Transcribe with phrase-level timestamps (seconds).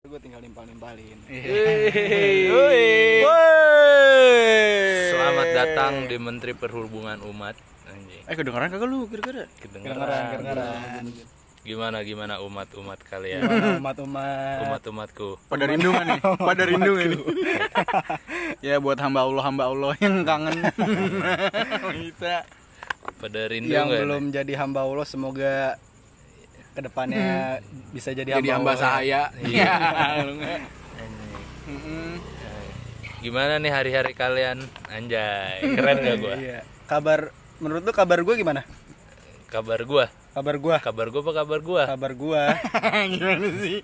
[0.00, 1.12] gue tinggal nimpal-nimpalin
[5.12, 7.52] Selamat datang di Menteri Perhubungan Umat.
[7.84, 8.24] Anjing.
[8.24, 9.44] Eh kedengeran kagak lu kira-kira?
[9.60, 11.04] kedengeran kedengeran
[11.60, 13.44] Gimana gimana umat-umat kalian?
[13.78, 15.36] umat-umat Umat-umatku.
[15.52, 16.20] Pada rindu kan nih?
[16.48, 17.20] Pada rindu kan nih?
[18.72, 20.64] ya buat hamba Allah hamba Allah yang kangen.
[21.92, 22.48] Kita
[23.20, 25.76] Pada rindu yang belum jadi hamba Allah semoga
[26.70, 27.58] ke depannya
[27.90, 28.82] bisa jadi, jadi hamba Allah.
[28.82, 29.20] saya.
[29.42, 29.74] Iya.
[31.70, 32.10] Mm-mm.
[33.20, 34.64] Gimana nih hari-hari kalian?
[34.88, 36.34] Anjay, keren gak gua?
[36.40, 36.58] Iya.
[36.88, 38.64] Kabar menurut lu kabar gue gimana?
[39.50, 41.82] Kabar gua, Kabar gua, kabar gua apa kabar gua?
[41.90, 42.42] kabar gua.
[43.12, 43.82] Gimana sih?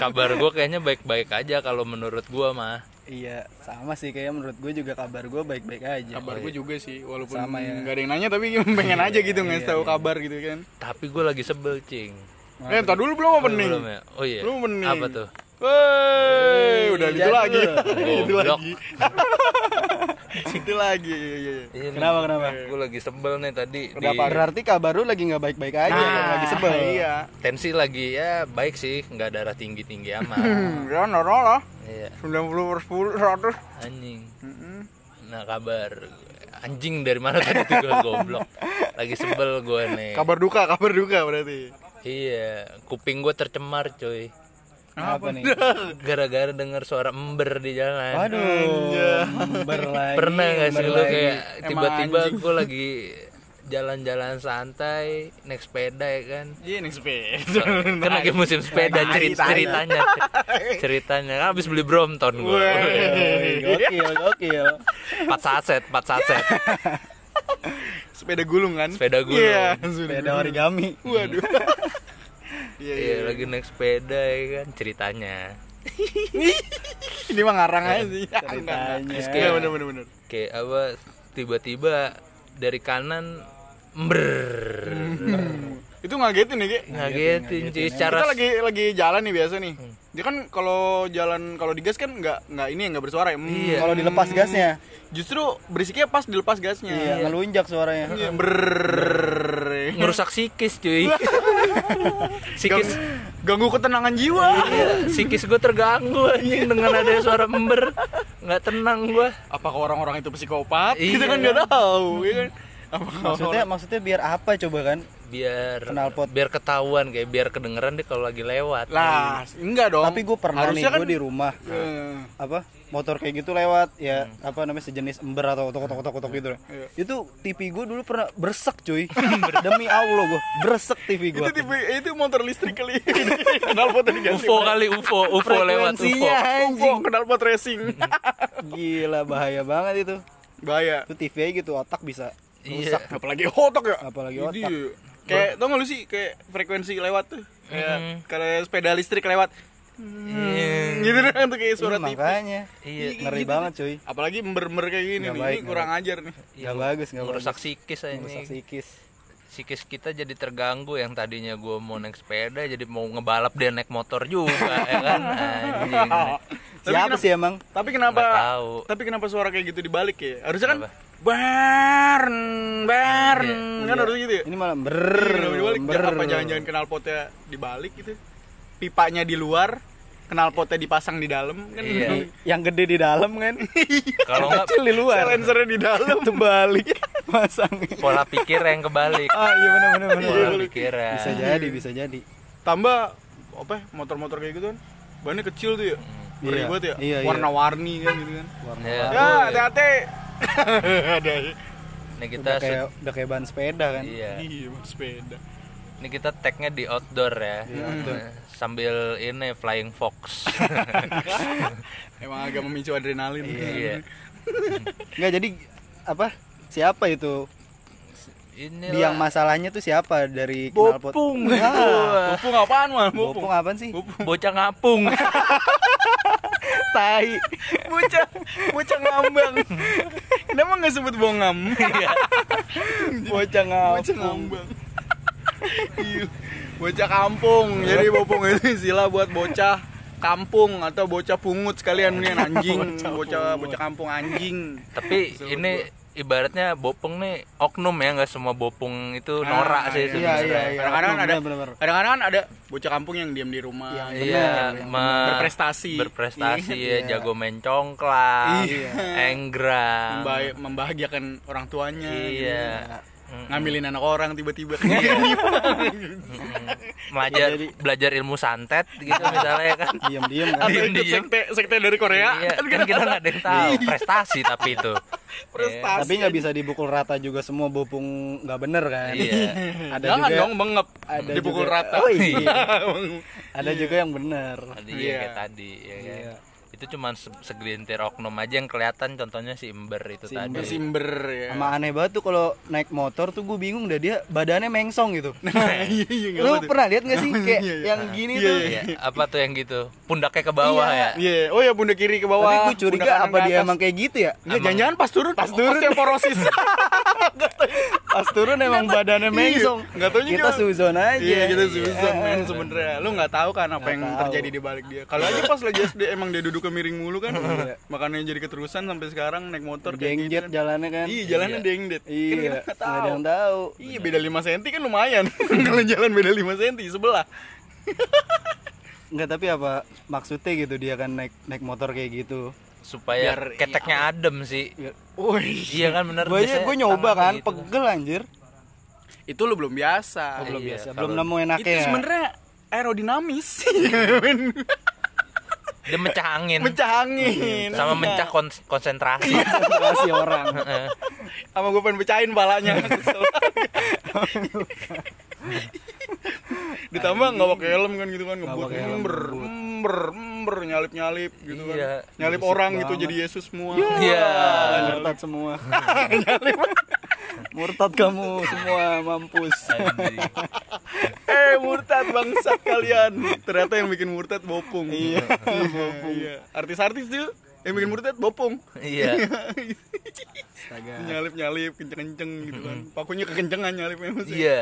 [0.00, 2.80] Kabar gua kayaknya baik-baik aja kalau menurut gua mah.
[3.06, 6.12] Iya, sama sih kayaknya menurut gue juga kabar gue baik-baik aja.
[6.18, 7.82] Kabar gue juga sih, walaupun Sama ya.
[7.82, 8.46] nggak ada yang nanya tapi
[8.78, 9.88] pengen aja gitu ngasih iya, tahu iya.
[9.88, 10.58] kabar gitu kan.
[10.82, 12.12] Tapi gua lagi sebel, cing.
[12.66, 13.68] Eh, entar dulu belum opening.
[13.68, 14.00] Belum ya?
[14.16, 14.40] Oh iya.
[14.40, 14.88] Belum opening.
[14.88, 15.28] Apa tuh?
[15.56, 17.32] Woi, udah itu Jadul.
[17.32, 17.62] lagi.
[18.24, 18.58] itu Goblok.
[18.60, 18.72] lagi.
[20.58, 21.12] itu lagi.
[21.12, 21.90] Iya, iya, iya.
[21.92, 22.46] Kenapa kenapa?
[22.66, 24.22] Gue lagi sebel nih tadi di Kenapa?
[24.28, 26.72] Berarti kabar lu lagi nggak baik-baik aja, Nah, lagi sebel.
[26.72, 27.14] Iya.
[27.40, 30.38] tensi lagi ya baik sih, nggak darah tinggi-tinggi amat.
[30.92, 31.60] Ya, normal lah.
[31.86, 33.86] Iya, 90 per 10, 100.
[33.86, 34.20] anjing.
[35.26, 35.90] Nah kabar
[36.62, 38.46] anjing dari mana tadi tuh gue goblok.
[38.96, 40.12] Lagi sebel gue nih.
[40.16, 41.70] Kabar duka, kabar duka berarti.
[42.02, 44.30] Iya, kuping gue tercemar cuy.
[44.96, 45.44] Apa nih?
[46.00, 48.16] Gara-gara denger suara ember di jalan.
[48.16, 48.40] Waduh,
[49.28, 50.16] ember lagi.
[50.16, 52.88] Pernah gak sih lu kayak tiba-tiba gue lagi
[53.66, 57.62] jalan-jalan santai naik sepeda ya kan Iya, nih sepeda.
[57.98, 60.06] kan lagi musim sepeda ceritanya
[60.82, 62.62] ceritanya kan habis beli Brompton gue
[63.58, 64.66] Gokil, gokil.
[65.26, 66.44] 4 saset 4 saset
[68.14, 68.94] Sepeda gulung kan?
[68.94, 69.42] Sepeda gulung.
[69.42, 70.94] Iya, Sepeda origami.
[71.02, 71.42] Waduh.
[72.78, 73.14] Iya, iya.
[73.16, 75.36] iya lagi naik sepeda ya kan ceritanya
[77.30, 78.26] Ini mah ngarang aja sih.
[78.50, 79.02] Ceritanya.
[79.06, 80.04] Terus kayak bener bener bener.
[80.26, 80.82] kayak apa
[81.34, 82.14] tiba-tiba
[82.58, 83.42] dari kanan
[83.94, 84.26] ember
[86.06, 86.80] Itu ngagetin nih, Ge.
[86.86, 89.74] ngagetin cuy secara Kita lagi lagi jalan nih biasa nih.
[90.14, 93.38] Dia kan kalau jalan kalau digas kan nggak nggak ini ya nggak bersuara ya.
[93.42, 93.50] Hmm.
[93.50, 93.78] Iya.
[93.82, 94.78] Kalau dilepas gasnya,
[95.10, 96.94] Justru berisiknya pas dilepas gasnya.
[96.94, 98.14] iya, ngelunjak suaranya.
[98.14, 99.45] Iya, brrrr.
[99.98, 101.06] ngerusak psikis cuy
[102.58, 102.96] psikis
[103.46, 104.48] Ganggu ketenangan jiwa.
[104.66, 107.94] iya, psikis gue terganggu anjing dengan ada suara ember
[108.42, 110.98] nggak tenang gue Apakah orang-orang itu psikopat?
[110.98, 111.14] Iya.
[111.14, 112.48] Kita kan nggak tahu, ya kan?
[112.88, 114.98] Apakah Maksudnya maksudnya biar apa coba kan?
[115.26, 116.30] biar Knalpot.
[116.30, 120.06] biar ketahuan kayak biar kedengeran deh kalau lagi lewat lah, enggak dong.
[120.06, 123.90] Tapi gue pernah nih, Harusnya kan gue di rumah Eh, apa motor kayak gitu lewat
[123.96, 126.86] ya apa namanya sejenis ember atau otok otok otok otok gitu Iya.
[126.96, 129.10] itu TV gue dulu pernah bersek cuy
[129.66, 133.02] demi Allah gue bersek TV gue itu tipe itu motor listrik kali.
[133.66, 134.38] kenal pot tadi ganti.
[134.40, 137.80] UFO kali UFO UFO lewat UFO UFO, anjing kenal pot racing.
[138.70, 140.16] gila bahaya banget itu
[140.58, 141.04] Bahaya.
[141.04, 142.32] itu TV aja gitu otak bisa
[142.62, 143.96] iya Apalagi otak ya.
[144.00, 144.88] apalagi Ini otak ya.
[145.26, 147.42] Kayak tau gak lu sih kayak frekuensi lewat tuh.
[147.66, 148.14] Kayak Mhm.
[148.24, 149.50] kalau sepeda listrik lewat.
[149.96, 150.76] Iya.
[151.00, 152.12] Gitu kan tuh kayak suara Iya, TV.
[152.14, 155.42] makanya iya ngeri banget cuy Apalagi ember-ember kayak gini Nggak nih.
[155.42, 156.34] baik, ini kurang nggak ajar nih.
[156.56, 158.86] nggak bagus nggak bagus merusak psikis aja merusak ini psikis
[159.48, 163.88] psikis kita jadi terganggu yang tadinya gue mau naik sepeda jadi mau ngebalap dia naik
[163.88, 165.20] motor juga ya kan
[165.80, 166.10] anjing
[166.82, 168.70] siapa kenapa- sih emang Tapi kenapa tahu.
[168.84, 170.44] Tapi kenapa suara kayak gitu dibalik ya?
[170.44, 170.92] Harusnya kan Kenapa?
[171.18, 172.36] barn
[172.84, 173.48] barn
[173.80, 173.86] Iya.
[173.86, 174.42] kan harusnya gitu ya?
[174.44, 175.80] ini malah ber Kenapa dibalik?
[176.06, 178.12] Apa jangan-jangan knalpotnya dibalik gitu?
[178.76, 179.80] Pipanya di luar,
[180.26, 181.80] knalpotnya dipasang di dalam kan?
[181.80, 182.26] Iya.
[182.42, 183.54] yang gede di dalam kan
[184.28, 186.16] kalau nggak kecil di luar Silencernya di dalam.
[186.20, 186.88] terbalik
[187.30, 192.20] masang pola pikir yang kebalik ah iya benar benar pola pikiran bisa jadi bisa jadi
[192.60, 193.14] Tambah
[193.56, 193.74] apa?
[193.78, 194.76] ya, Motor-motor kayak gitu kan?
[195.22, 195.98] Bannya kecil tuh ya.
[196.36, 196.66] Ngeri Iya.
[196.66, 196.94] banget ya.
[196.98, 197.26] Iya, iya.
[197.30, 198.46] Warna-warni kan gitu kan.
[198.60, 199.04] warna Ya.
[199.06, 199.92] Ya, hati-hati.
[201.16, 201.34] Ada.
[202.16, 205.36] ini kita udah kayak udah kayak ban sepeda kan iya Iya, sepeda.
[205.96, 207.60] ini kita tagnya di outdoor ya
[208.56, 210.48] sambil ini flying fox.
[212.24, 213.44] Emang agak memicu adrenalin.
[213.44, 214.00] iya.
[215.20, 215.48] Nggak jadi
[216.08, 216.32] apa
[216.72, 217.44] siapa itu?
[218.56, 221.44] Ini biang masalahnya tuh siapa dari knalpot bopung.
[221.52, 223.12] Ah, Bopung apaan, Mal?
[223.12, 223.52] bopung.
[223.52, 223.92] Apaan sih?
[224.24, 225.12] Bocah ngapung.
[226.96, 227.28] Tai.
[227.92, 228.24] Bocah
[228.72, 229.54] bocah ngambang.
[230.48, 231.76] Kenapa nggak sebut bongam?
[231.76, 232.08] Iya.
[233.28, 234.00] bocah ngapung.
[234.00, 234.68] Bocah ngambang.
[236.00, 236.24] Iya.
[236.76, 239.80] Bocah kampung jadi bopong itu istilah buat bocah
[240.16, 242.80] kampung atau bocah pungut sekalian nih anjing
[243.18, 245.84] bocah bocah kampung anjing tapi ini
[246.14, 250.40] ibaratnya bopong nih oknum ya nggak semua bopong itu norak Ah, sih iya, Iya, sebenarnya.
[250.40, 250.80] iya, iya.
[250.80, 251.34] Kadang-kadang kan ada
[251.76, 253.92] kadang-kadang kan ada bocah kampung yang diam di rumah.
[253.92, 255.92] Iya, Bener, me- Berprestasi.
[255.94, 256.96] berprestasi Iya.
[257.04, 258.90] ya, jago main congklak, Iya.
[259.28, 260.24] enggrang.
[260.24, 262.08] Memba- membahagiakan orang tuanya.
[262.08, 262.48] gitu.
[263.26, 263.46] Iya.
[263.48, 264.74] Ngambilin anak orang tiba-tiba.
[267.06, 269.94] Belajar belajar ilmu santet gitu misalnya kan.
[270.06, 270.68] Diam-diam kan.
[270.68, 271.22] Diem-diem.
[271.22, 272.30] sekte sekte dari Korea.
[272.38, 274.92] Iya, kan kita nggak ada yang tahu prestasi tapi itu.
[275.50, 276.00] Prestasi.
[276.02, 278.06] Tapi nggak bisa dipukul rata juga semua bopung
[278.42, 279.12] nggak bener kan.
[279.14, 279.42] Iya.
[279.92, 281.96] Ada Jangan juga dong bengep ada dipukul juga- rata.
[281.98, 282.54] Oh iya.
[283.58, 284.56] ada juga yang bener.
[284.58, 285.06] Tadi Iya.
[285.06, 286.38] ya kayak tadi ya kan.
[286.76, 286.78] Iya.
[286.78, 290.52] Itu cuma se- segelintir oknum aja yang kelihatan contohnya si Imber itu Si tadi.
[290.52, 291.56] Bersimber ya.
[291.56, 295.32] Sama aneh banget tuh kalau naik motor tuh gue bingung dah dia badannya mengsong gitu.
[295.88, 297.84] Iya, iya, nggak Lu pernah lihat gak sih kayak Iya, iya.
[297.88, 298.56] yang gini Iya, tuh?
[298.60, 299.80] Iya, apa tuh yang gitu?
[300.04, 301.10] Pundaknya ke bawah ya.
[301.16, 302.44] Iya, oh ya bunda kiri ke bawah.
[302.46, 304.32] Tapi gue curiga apa dia emang kayak gitu ya?
[304.44, 306.38] Enggak, jangan-jangan pas turun, pas turun osteoporosis.
[308.06, 309.84] Pas turun emang badannya mengsong.
[309.92, 311.20] Enggak tahu Kita suzon aja.
[311.20, 312.96] Iya, kita suzon men sebenarnya.
[312.98, 315.02] Lu nggak tahu kan apa Nggak yang terjadi di balik dia.
[315.04, 317.32] Kalau aja pas lagi SD emang dia duduknya miring mulu kan.
[317.32, 317.78] Iya.
[317.86, 320.22] Makanya jadi keterusan sampai sekarang naik motor kayak gitu.
[320.26, 320.50] Jengjet kan.
[320.52, 321.06] jalannya kan.
[321.06, 321.64] Iya, jalannya Iya.
[321.64, 322.02] dengdet.
[322.02, 322.96] Kan Iya, kita nggak nggak tahu.
[322.96, 323.60] ada yang tahu.
[323.78, 325.24] Iya, beda 5 cm kan lumayan.
[325.66, 327.24] Kalau jalan beda 5 cm sebelah.
[329.06, 329.72] Enggak tapi apa
[330.06, 332.50] maksudnya gitu dia kan naik naik motor kayak gitu.
[332.82, 334.74] Supaya Biar- keteknya adem sih.
[335.14, 338.22] Woi, Iya kan bener Gue gue nyoba kan, gitu pegel anjir.
[339.24, 340.38] itu lu belum biasa.
[340.38, 341.62] Oh, belum Iya, biasa, belum nemu enaknya.
[341.62, 341.82] itu ya.
[341.82, 342.26] sebenarnya
[342.68, 343.48] aerodinamis.
[345.86, 347.70] Dia mencah angin Mencah angin.
[347.70, 349.30] sama mencah kon- konsentrasi.
[349.32, 350.46] konsentrasi orang.
[351.50, 353.22] Sama gue pengen pecahin palanya Kesel.
[356.94, 361.76] ditambah nggak pakai helm kan gitu kan ngebut ember ember ember nyalip nyalip gitu kan
[361.76, 361.92] Iya.
[362.16, 363.02] nyalip orang gitu banget.
[363.02, 364.26] jadi Yesus semua Iya.
[364.94, 365.52] Murtad semua.
[367.56, 369.56] Murtad kamu semua mampus.
[371.26, 373.12] Eh murtad bangsat kalian
[373.42, 375.20] ternyata yang bikin murtad bopung Iya,
[376.08, 377.28] iya artis-artis tuh
[377.66, 379.18] yang bikin murtad bopung Iya.
[380.56, 380.92] Astaga.
[381.02, 384.60] nyalip nyalip kenceng kenceng gitu kan pakunya kekencengan nyalipnya maksudnya Iya.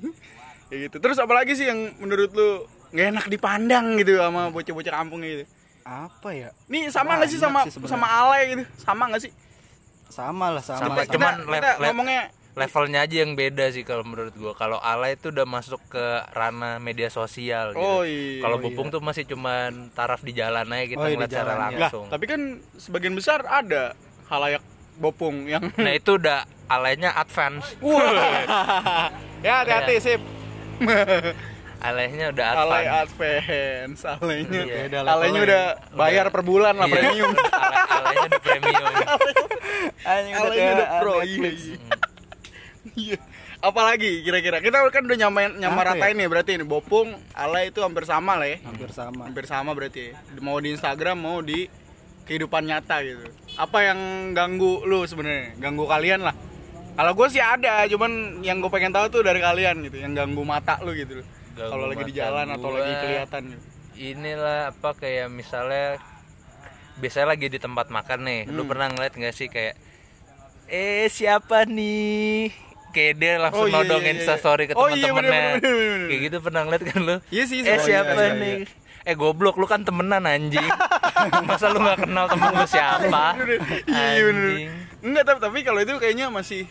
[0.70, 5.22] ya gitu terus apalagi sih yang menurut lu nggak enak dipandang gitu sama bocah-bocah kampung
[5.22, 5.46] gitu
[5.80, 6.50] Apa ya?
[6.66, 9.32] nih sama nggak sih sama sih sama alay gitu sama nggak sih
[10.06, 10.80] Sama lah sama.
[10.80, 12.22] Sama, kita, cuman kita lev- ngomongnya
[12.56, 14.52] levelnya aja yang beda sih kalau menurut gua.
[14.52, 16.00] Kalau alay itu udah masuk ke
[16.32, 17.78] ranah media sosial gitu.
[17.78, 18.64] oh iya Kalau iya.
[18.64, 21.60] bopung tuh masih cuman taraf di jalan aja kita Oh, iya, di ngeliat secara jalan,
[21.60, 21.60] ya.
[21.60, 22.06] lah langsung.
[22.08, 22.40] tapi kan
[22.74, 23.92] sebagian besar ada
[24.26, 24.64] halayak
[24.96, 27.76] bopung yang Nah itu udah alaynya advance.
[27.84, 29.12] Wah.
[29.38, 30.20] ya hati-hati sip
[31.78, 34.00] Alaynya udah alay advance.
[34.00, 35.04] advance alaynya Iya.
[35.44, 36.94] Udah bayar per bulan lah Iya.
[36.96, 38.86] premium Alay- alaynya udah premium.
[38.86, 39.06] Udah
[40.02, 41.56] alaynya kayak udah pro iya Netflix.
[42.96, 43.18] Iya.
[43.60, 48.04] apalagi kira-kira kita kan udah nyamain Apa nyamaratain nih berarti ini bopung alay itu hampir
[48.04, 49.28] sama lah ya Hampir sama.
[49.28, 50.40] hampir sama berarti ya.
[50.40, 51.68] mau di Instagram mau di
[52.26, 53.98] kehidupan nyata gitu apa yang
[54.32, 56.34] ganggu lu sebenarnya ganggu kalian lah
[56.96, 60.42] kalau gue sih ada cuman yang gue pengen tahu tuh dari kalian gitu yang ganggu
[60.42, 61.20] mata lu gitu
[61.54, 63.64] kalau lagi di jalan atau lagi kelihatan gitu
[63.96, 65.96] Inilah apa kayak misalnya
[67.00, 68.40] biasanya lagi di tempat makan nih.
[68.44, 68.68] Lu Hmm.
[68.68, 69.72] pernah ngeliat nggak sih kayak
[70.68, 72.52] eh siapa nih?
[72.96, 74.16] Kayak dia langsung Oh, iya, nodongin iya, iya.
[74.16, 75.52] Instastory ke Oh, iya, teman-temannya.
[75.60, 76.00] bener.
[76.08, 77.16] Kayak gitu pernah ngeliat kan lu?
[77.28, 78.56] Iya sih, Eh oh, siapa iya, iya, nih?
[79.04, 80.64] Eh goblok lu kan temenan anjing.
[81.48, 83.24] Masa lu nggak kenal temen lu siapa?
[83.86, 84.70] iya bener Anjing.
[85.02, 86.64] enggak tapi tapi kalau itu kayaknya masih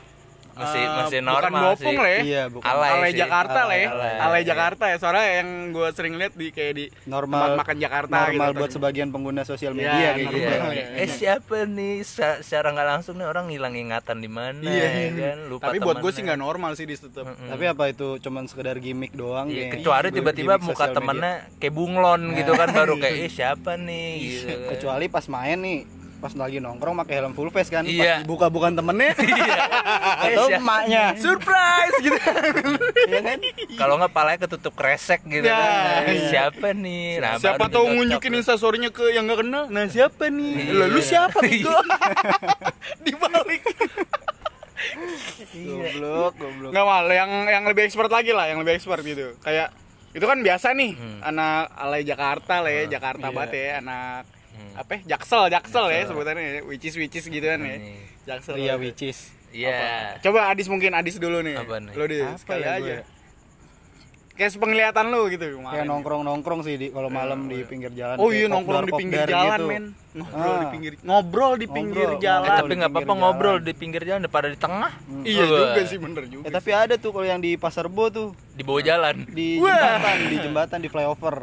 [0.56, 1.98] Masih eh, masih bukan normal bopung sih.
[1.98, 2.66] lah ya Iya, bukan.
[2.66, 3.20] Alay alay sih.
[3.20, 4.42] Jakarta lah ya Alay, alay, alay.
[4.44, 7.36] Jakarta ya soalnya yang gue sering lihat di kayak di Normal.
[7.36, 10.38] tempat makan Jakarta Normal gitu buat sebagian pengguna sosial Iya, media kayak gitu.
[10.38, 10.56] Iya.
[10.72, 10.86] ya.
[10.96, 11.96] Eh siapa nih?
[12.02, 15.38] Sa- secara nggak langsung nih orang hilang ingatan di mana Iya, ya kan?
[15.46, 18.76] Lupa tapi buat gue sih nggak normal sih di tetap Tapi apa itu cuman sekedar
[18.78, 23.30] gimmick doang Iya, kayak kecuali tiba-tiba muka temennya kayak bunglon gitu kan baru kayak eh
[23.30, 24.48] siapa nih gitu.
[24.48, 24.70] kan.
[24.72, 25.80] kecuali pas main nih
[26.26, 28.20] pas lagi nongkrong pakai helm full face kan Iya.
[28.20, 29.14] pas buka bukan temennya.
[29.22, 29.62] Iya.
[30.26, 31.04] atau Eh, siapa- emaknya.
[31.16, 32.18] Surprise gitu.
[33.06, 33.40] Iya kan?
[33.76, 35.70] Kalau nggak palanya ketutup kresek gitu Ya, kan.
[36.04, 36.28] Eh, iya.
[36.28, 37.08] Siapa nih?
[37.20, 39.64] Nah, siapa tahu ngunjukin instastorynya ke yang nggak kenal.
[39.68, 40.54] Nah siapa nih?
[40.58, 40.74] Iya.
[40.76, 41.70] Lah, lu siapa gitu?
[43.06, 43.62] Dibalik.
[45.54, 46.72] Goblok goblok.
[46.72, 49.38] Nggak mal yang yang lebih expert lagi lah yang lebih expert gitu.
[49.40, 49.70] Kayak
[50.12, 51.20] itu kan biasa nih Hmm.
[51.22, 54.24] anak alay Jakarta lah ya Jakarta banget ya anak
[54.74, 56.60] apa ya, jaksel jaksel ya sebutannya ya.
[56.64, 57.76] Which is which is gitu kan ya.
[57.76, 58.00] Nih.
[58.24, 59.32] jaksel Ria which is.
[59.50, 60.20] Iya.
[60.20, 61.56] coba Adis mungkin Adis dulu nih.
[61.56, 61.94] Apa nih?
[61.94, 62.96] lo deh Apa sekali ya aja.
[62.98, 63.14] gue?
[64.36, 65.72] kayak penglihatan lu gitu kemarin.
[65.72, 69.24] kayak nongkrong nongkrong sih di kalau malam di pinggir jalan Oh iya nongkrong di pinggir
[69.24, 69.72] kopdar jalan gitu.
[69.72, 70.68] men Ngobrol di Ah.
[70.68, 72.36] pinggir Ngobrol di pinggir Ngobrol, jalan.
[72.36, 72.60] Eh, ngobrol.
[72.60, 74.92] tapi di nggak apa-apa ngobrol di pinggir jalan daripada di tengah.
[75.24, 75.60] Iya Wah.
[75.62, 78.36] juga sih bener juga Eh, tapi ada tuh kalau yang di pasar bo tuh.
[78.52, 79.16] Di bawah jalan.
[79.26, 81.36] Di jembatan di jembatan di flyover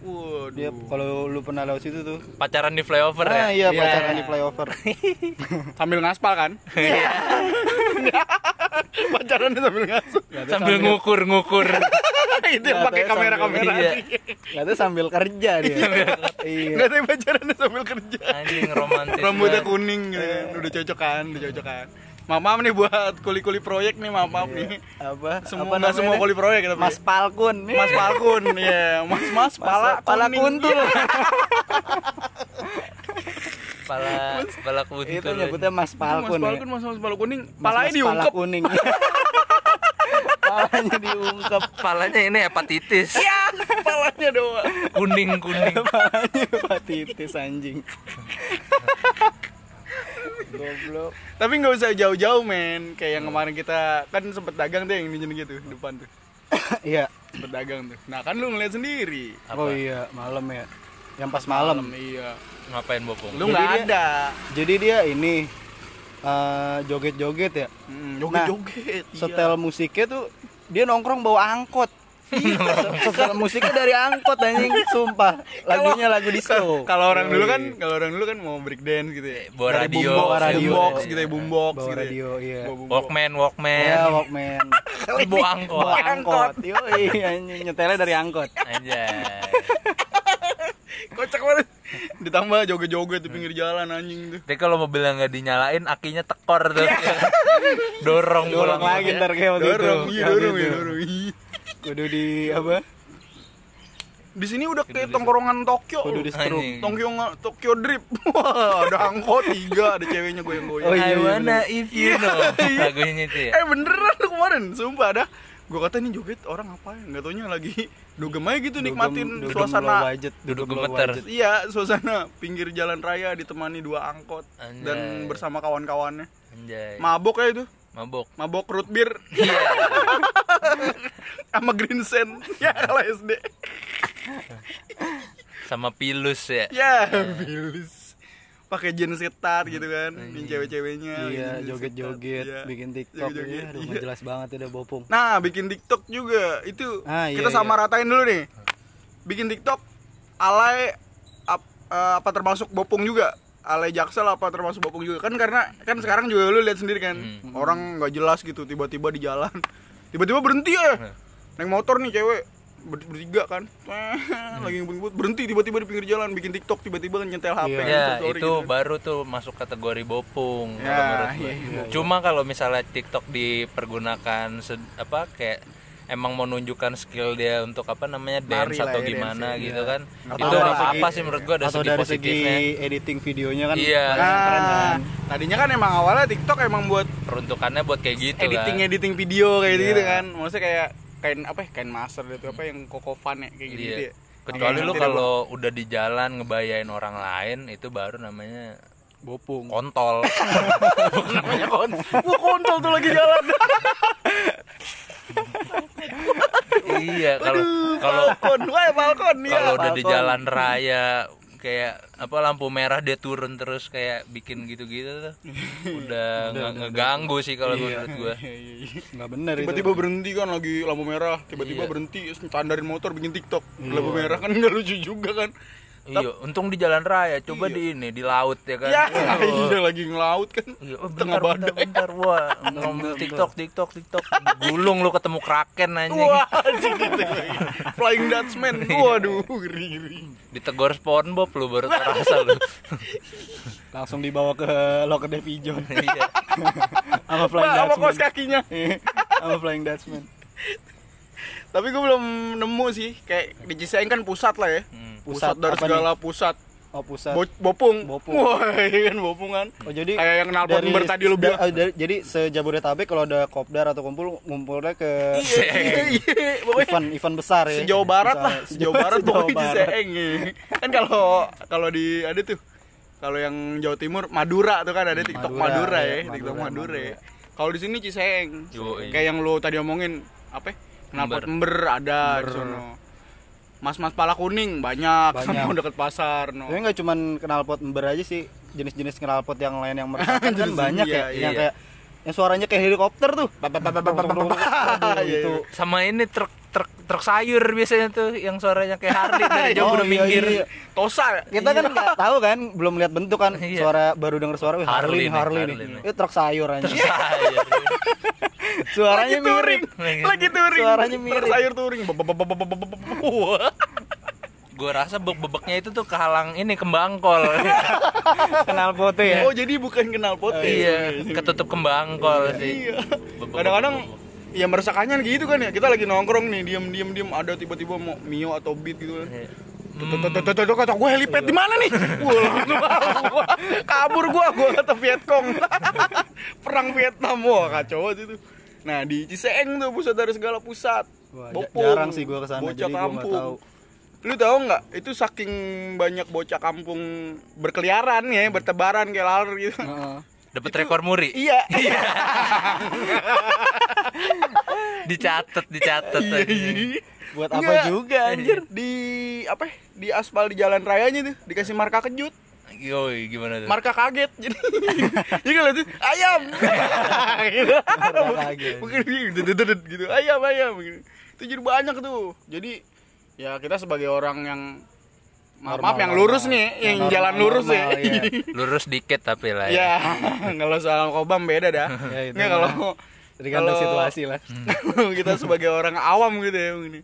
[0.00, 0.48] Waduh.
[0.50, 2.18] Dia kalau lu pernah lewat situ tuh.
[2.34, 3.48] Pacaran di flyover ah ya?
[3.52, 3.80] iya Iya.
[3.80, 4.68] pacaran di flyover.
[5.78, 6.50] Sambil ngaspal kan?
[8.90, 10.22] Pacaran sambil ngaspal.
[10.48, 11.66] Sambil ngukur ngukur.
[12.50, 13.92] Itu yang pakai kamera-kamera Iya.
[14.50, 15.76] nggak tahu sambil kerja dia.
[16.42, 16.74] Iya.
[16.74, 18.18] Nggak tahu pacaran sambil kerja.
[18.32, 20.44] Anjing romantis Rambutnya kuning gitu kan.
[20.58, 21.86] Udah cocok kan Udah cocok kan
[22.30, 24.78] Maaf maaf nih buat kuli-kuli proyek nih maaf maaf nih.
[25.02, 25.42] Apa?
[25.50, 27.66] Semua apa semua kuli proyek tapi Mas Palkun.
[27.66, 30.38] Mas Palkun ya Mas Mas pala pala kuning.
[30.38, 30.78] kuntul
[33.82, 36.46] pala pala kuntul itu nyebutnya Mas Mas Palkun ya.
[36.54, 37.40] Palkun Mas Mas pala kuning.
[37.50, 38.22] Mas- Palanya Mas diungkep.
[38.22, 38.64] Pala kuning.
[40.50, 41.62] Palanya diungkep.
[41.82, 43.10] Palanya ini hepatitis.
[43.18, 43.50] Ya
[43.82, 44.66] palanya doang.
[44.94, 45.74] Kuning kuning.
[45.82, 47.82] Palanya hepatitis anjing
[50.48, 51.12] goblok.
[51.36, 52.96] Tapi nggak usah jauh-jauh men.
[52.96, 56.08] Kayak yang kemarin kita Kan sempet dagang tuh yang ini gitu Depan tuh.
[56.86, 57.06] Iya.
[57.34, 57.98] Sempet dagang tuh.
[58.08, 59.36] Nah kan lu ngeliat sendiri.
[59.46, 59.60] Apa?
[59.60, 60.64] oh iya malam ya.
[61.20, 61.84] Yang pas malam.
[61.92, 62.34] Iya.
[62.70, 64.30] Ngapain bopong Lu nggak ada.
[64.54, 65.44] jadi dia ini
[66.22, 67.68] eh, joget-joget ya.
[67.90, 69.18] Hmm, Joget-joget iya.
[69.18, 70.24] setel musiknya tuh
[70.70, 71.90] dia nongkrong bawa angkot
[73.02, 74.72] setel musiknya dari angkot anjing.
[74.90, 75.42] Sumpah.
[75.66, 76.82] Lagunya lagu disco.
[76.86, 79.42] Kalau orang dulu kan Kalau orang dulu kan mau break dance gitu ya.
[79.52, 80.10] Bawa Dari radio.
[80.14, 80.70] boombox, radio.
[80.70, 81.98] boombox gitu ya Boombox bawa gitu ya.
[82.00, 82.62] radio iya.
[82.70, 83.86] Bawa walkman walkman.
[83.86, 84.64] Ya walkman.
[85.26, 85.84] Bawa angkot.
[85.84, 86.54] Bawa angkot.
[86.62, 87.60] yoi anjing.
[87.66, 88.50] Nyetelnya dari angkot.
[88.56, 89.08] Anjay.
[91.10, 91.66] Kocak banget.
[92.22, 94.40] Ditambah joget-joget di pinggir jalan anjing tuh.
[94.46, 96.86] Tapi kalau mobilnya nggak dinyalain, akinya tekor tuh.
[98.06, 98.82] dorong, dorong pulang.
[98.84, 99.74] lagi ntar kayak waktu itu.
[99.74, 100.98] Dorong, iya dorong, iya dorong.
[101.02, 101.32] Iya.
[101.80, 102.80] Kudu di apa
[104.30, 106.78] Di sini udah kayak tongkrongan Tokyo kudu di stroke Anjing.
[106.78, 107.08] Tokyo
[107.42, 108.02] Tokyo Drip.
[108.30, 110.86] Wah, ada angkot tiga, ada ceweknya goyang-goyang.
[110.86, 112.38] Oh, iya, I iya, wanna if you know.
[112.54, 113.58] Lagunya itu ya.
[113.58, 115.24] Eh beneran lu kemarin, sumpah ada.
[115.66, 117.02] Gue kata nih joget orang ngapain?
[117.10, 117.74] Gak taunya lagi
[118.20, 119.82] dugem aja gitu nikmatin Dugem- dugem suasana.
[119.82, 121.08] low budget, Duduk dugem low gemeter.
[121.10, 121.24] budget.
[121.26, 124.82] Iya, suasana pinggir jalan raya ditemani dua angkot Anjay.
[124.82, 126.30] dan bersama kawan-kawannya.
[126.52, 126.98] Anjay.
[126.98, 127.64] Mabok ya itu,
[128.00, 128.26] Mabok.
[128.34, 129.52] mabok root beer Iya.
[131.52, 132.40] sama green sand.
[132.58, 133.30] Ya kalau SD.
[135.66, 136.66] Sama pilus ya.
[136.70, 138.14] Ya, bilus.
[138.66, 141.14] Pakai jeans ketat gitu kan, ini cewek-ceweknya.
[141.26, 142.62] iya joget-joget iya.
[142.62, 143.98] bikin tiktok Joget-joget, ya iya.
[143.98, 147.80] jelas banget udah bopong Nah, bikin TikTok juga itu Ah, iya, kita sama iya.
[147.84, 148.46] ratain dulu nih.
[149.26, 149.80] Bikin TikTok
[150.38, 150.94] alay
[151.44, 153.34] ap- eh, apa termasuk bopong juga?
[153.62, 155.20] Alay Jaksel apa termasuk bopong juga?
[155.20, 157.16] Kan karena kan sekarang juga lu lihat sendiri kan.
[157.16, 157.52] Hmm.
[157.52, 159.52] Orang nggak jelas gitu tiba-tiba di jalan.
[160.08, 160.96] Tiba-tiba berhenti ya.
[160.96, 161.12] Hmm.
[161.54, 162.40] Naik motor nih cewek
[162.82, 163.62] ber- bertiga kan.
[164.58, 167.84] Lagi ngebut berhenti tiba-tiba di pinggir jalan bikin TikTok tiba-tiba nyetel HP Iya.
[167.84, 171.44] Ya, itu gitu baru tuh masuk kategori bopung kalau menurut gue.
[171.44, 171.82] iya, iya.
[171.90, 174.48] Cuma kalau misalnya TikTok dipergunakan
[174.96, 175.60] apa kayak
[176.10, 179.78] emang mau nunjukkan skill dia untuk apa namanya dance lah atau ya, gimana dance, gitu
[179.78, 179.88] iya.
[179.88, 180.00] kan.
[180.26, 182.38] Atau itu dari segi- apa sih menurut gua ada atau segi dari segi
[182.80, 184.04] editing videonya kan Iya.
[184.10, 184.98] keren Nah, kan
[185.28, 188.86] tadinya kan emang awalnya TikTok emang buat Peruntukannya buat kayak gitu editing kan.
[188.86, 189.90] editing video kayak gitu, Iya.
[189.92, 190.88] gitu kan maksudnya kayak
[191.20, 193.96] kain apa ya kain master gitu apa yang koko fan ya kayak gitu, Iya.
[194.02, 198.74] ya Kecuali lu kalau udah di jalan ngebayain orang lain itu baru namanya
[199.20, 200.24] bopung kontol.
[201.36, 203.44] namanya kon wah kontol tuh lagi jalan
[207.00, 207.62] iya, kalau
[207.98, 211.04] kalau balkon wah balkon ya kalau udah di jalan raya
[211.60, 215.34] kayak apa lampu merah dia turun terus kayak bikin gitu-gitu tuh.
[216.00, 218.32] Udah nge- ngeganggu sih kalau menurut gua.
[219.14, 219.64] nggak bener itu.
[219.68, 221.36] Tiba-tiba berhenti kan lagi lampu merah.
[221.44, 221.90] Tiba-tiba Iya.
[221.92, 223.60] berhenti standarin motor bikin tiktok.
[223.76, 225.52] Lampu merah kan nggak lucu juga kan
[226.08, 227.44] Iya, untung di jalan raya.
[227.44, 228.88] Coba di ini di laut ya kan.
[228.88, 229.66] ya Oh.
[229.68, 231.84] iya lagi ngelaut kan Iya, oh, tengah bentar, bentar, badai.
[231.84, 234.24] bentar, wah, ngomong TikTok, TikTok, TikTok,
[234.64, 237.58] gulung lu ketemu kraken anjing, wah gitu lagi.
[237.94, 238.74] flying dutchman.
[238.88, 240.20] Waduh ngeri ngeri.
[240.50, 242.56] Ditegor SpongeBob lu baru terasa lu,
[243.94, 244.70] langsung dibawa ke
[245.06, 245.84] locker Davy John.
[245.86, 246.26] Iya,
[247.28, 248.60] sama Flying Dutchman kos kakinya.
[249.38, 250.24] Sama Flying Dutchman
[251.70, 252.24] tapi gue belum
[252.56, 255.22] nemu sih kayak di Ciseeng kan pusat lah ya Hmm.
[255.22, 256.54] pusat, Pusat dari segala pusat
[256.90, 258.34] oh pusat Bo bopung Bopung.
[258.34, 261.54] wah iya kan bopung kan Oh jadi Kayak yang knalpot Ember tadi lu bilang.
[261.54, 266.48] da- eh, dari- jadi sejabodetabek kalau ada kopdar atau kumpul ngumpulnya ke iya iya iya
[266.60, 267.78] pokoknya event event besar ya.
[267.78, 269.74] sejauh barat lah sejauh barat sejauh pokoknya barat.
[269.86, 270.30] Ciseeng ya.
[270.74, 271.22] kan kalau
[271.64, 272.58] kalau di ada tuh
[273.16, 276.64] kalau yang Jawa Timur Madura tuh kan ada TikTok Madura, Madura, iya, ya TikTok Madura,
[276.64, 277.54] Madura, Madura.
[277.54, 278.48] kalau di sini Ciseeng
[279.06, 280.18] kayak yang lu tadi omongin
[280.50, 280.89] apa ya?
[281.10, 283.00] Knalpot ember ada di sono
[283.80, 285.64] mas-mas pala kuning banyak, Banyak.
[285.64, 286.68] mau deket pasar no.
[286.68, 288.44] Tapi nggak cuman knalpot ember aja sih,
[288.76, 291.58] jenis-jenis knalpot yang lain yang meresahkan kan banyak iya, ya, yang iya.
[291.58, 291.74] kayak
[292.20, 293.48] yang suaranya kayak helikopter tuh.
[293.64, 295.38] Iya, iya.
[295.40, 299.84] itu sama ini truk truk truk sayur biasanya tuh yang suaranya kayak Harley dari jauh
[299.84, 300.64] Oh, udah iya, minggir iya.
[300.90, 301.42] Tosa.
[301.44, 303.80] Kita kan nggak tahu kan, belum lihat bentuk kan, Iya.
[303.80, 305.86] suara baru denger suara Harley Harley, nih, Harley, Harley nih.
[305.92, 306.02] nih.
[306.04, 306.86] Itu truk sayur aja.
[306.86, 307.64] Truk sayur
[308.90, 310.24] Suaranya lagi touring, mirip.
[310.24, 310.80] lagi touring.
[310.80, 311.48] Suaranya mirip.
[311.48, 312.00] Sayur touring.
[314.72, 317.44] Gue rasa bebek-bebeknya itu tuh kehalang ini kembang kol
[318.64, 319.44] Kenal foto ya.
[319.44, 320.56] Oh jadi bukan kenal pot.
[320.62, 323.04] iya ketutup kembang kol sih Iya.
[323.44, 324.08] Kadang-kadang
[324.52, 325.70] ya meresahkannya gitu kan ya.
[325.70, 329.28] Kita lagi nongkrong nih, diem-diem diem ada tiba-tiba mau Mio atau Beat gitu kan.
[329.28, 329.48] Iya.
[329.92, 331.90] Tuh, tuh, tuh, tuh, tuh, kata gue helipad di mana nih?
[332.24, 333.44] Wah,
[333.82, 335.46] kabur gua, gua kata Vietcong.
[336.64, 338.34] Perang Vietnam, wah kacau banget itu.
[338.80, 341.04] Nah di Ciseeng tuh pusat dari segala pusat.
[341.30, 343.32] Wah, ja- Bopong, jarang sih gua ke sana, bocah jadi gua nggak kampung.
[343.34, 343.54] tahu.
[344.20, 344.82] Lu tahu nggak?
[344.94, 345.52] Itu saking
[345.96, 347.00] banyak bocah kampung
[347.54, 349.80] berkeliaran ya, bertebaran kayak laler gitu.
[349.80, 350.16] Heeh.
[350.50, 351.62] dapat rekor muri Iya.
[355.06, 357.00] dicatat dicatat Iya, iya.
[357.30, 357.84] Buat apa Nggak.
[357.86, 358.58] juga anjir?
[358.66, 358.90] Di
[359.46, 359.70] apa?
[359.70, 362.34] ya, Di aspal di jalan rayanya tuh dikasih marka kejut.
[362.70, 364.56] Yoi, gimana tuh marka kaget jadi
[365.44, 366.40] jadi kalau itu ayam
[367.50, 367.74] gitu.
[368.80, 370.98] mungkin gitu gitu, gitu ayam ayam gitu.
[371.36, 372.80] itu jadi banyak tuh jadi
[373.36, 374.60] ya kita sebagai orang yang
[375.60, 376.56] maaf, Normal, maaf yang lurus normal.
[376.56, 378.22] nih yang Normal, jalan lurus normal, ya iya.
[378.48, 379.92] lurus dikit tapi lah ya ya
[380.62, 382.70] kalau soal kobam beda dah Ya, itu nggak kalau
[383.40, 384.38] Tergantung kalau- situasi lah.
[385.18, 387.00] kita sebagai orang awam gitu ya ini.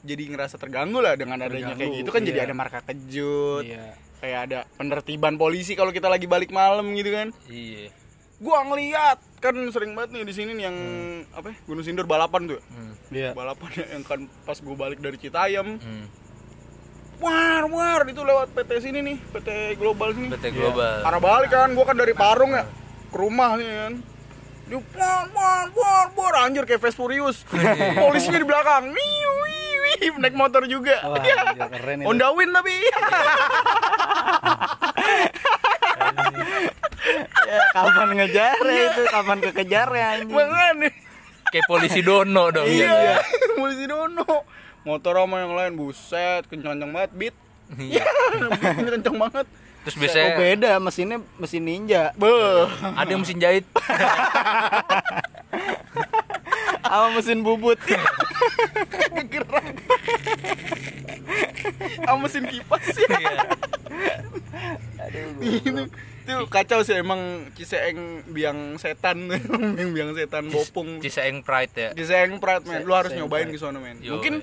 [0.00, 2.46] Jadi ngerasa terganggu lah dengan adanya kayak Terganggu, gitu kan jadi iya.
[2.46, 3.86] ada marka kejut Iya.
[4.16, 7.28] kayak ada penertiban polisi kalau kita lagi balik malam gitu kan.
[7.46, 7.90] Iya.
[8.36, 10.76] Gua ngeliat kan sering banget nih di sini nih yang
[11.32, 12.60] apa ya, Gunung Sindur balapan tuh.
[12.66, 13.32] Hmm, Iya.
[13.32, 15.76] balapan ya, yang kan pas gua balik dari Citayam.
[15.76, 16.06] Hmm.
[17.16, 20.28] war war itu lewat PT sini nih PT Global sini.
[20.30, 21.00] PT global.
[21.00, 22.68] Arah balik kan gua kan dari Parung ya
[23.08, 23.92] ke rumah nih kan
[24.66, 27.46] dia war war war war anjir kayak Fast Furious
[28.02, 29.32] polisinya di belakang wiu
[30.16, 31.36] naik motor juga Wah, Ya.
[31.46, 32.06] anjir, keren itu.
[32.06, 32.74] Honda Win tapi
[37.46, 39.02] Ya, kapan ngejar ya itu?
[39.06, 40.34] Kapan kekejar ya anjing?
[40.34, 40.90] makanya
[41.46, 43.22] kayak polisi dono dong iya
[43.54, 44.42] polisi dono
[44.82, 47.36] motor sama yang lain buset kencang-kencang banget beat
[47.76, 48.02] Iya.
[48.90, 49.46] Kencang banget
[49.86, 52.10] terus Oh biasanya beda, mesinnya mesin ninja.
[52.12, 52.66] Beuh.
[52.82, 53.62] ada yang mesin jahit
[56.82, 57.78] Sama mesin bubut.
[59.26, 59.66] gerak
[61.98, 63.42] sama mesin kipas ya Iya.
[65.66, 65.82] itu
[66.22, 69.30] itu kacau sih emang Ciseeng biang setan
[69.80, 73.58] yang biang setan bopung Ciseeng Pride ya Ciseeng Pride men lu harus Ciseeng nyobain ke
[73.58, 74.42] sono men mungkin.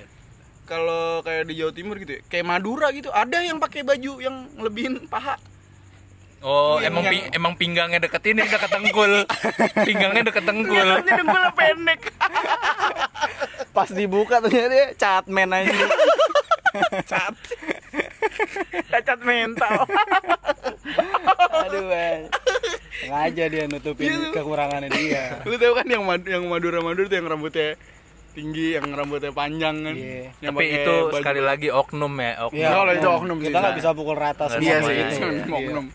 [0.63, 4.36] Kalau kayak di Jawa Timur gitu ya, kayak Madura gitu ada yang pakai baju yang
[4.58, 5.36] lebihin paha
[6.39, 9.23] Oh, Yang- emang yang- pi- emang pinggangnya deket ini deket tengkul.
[9.88, 10.76] pinggangnya deket tengkul.
[10.76, 12.02] Pinggangnya dengkulnya pendek
[13.76, 15.71] Pas dibuka ternyata dia catman aja.
[17.08, 17.36] cat
[18.89, 19.88] cacat mental
[21.63, 22.19] Aduh, man.
[22.93, 24.30] Sengaja dia nutupin Iya.
[24.34, 25.39] kekurangannya dia.
[25.43, 27.80] lu tahu kan yang yang Madura Madura tuh yang rambutnya
[28.34, 30.34] tinggi yang rambutnya panjang kan Iya.
[30.39, 32.58] Yang Tapi itu baju- sekali lagi oknum ya, oknum.
[32.58, 33.80] Iya, kalau itu oknum Kita nggak Sa.
[33.80, 34.63] bisa pukul rata semua.
[34.63, 35.54] iya sih ya, itu iya.
[35.56, 35.86] oknum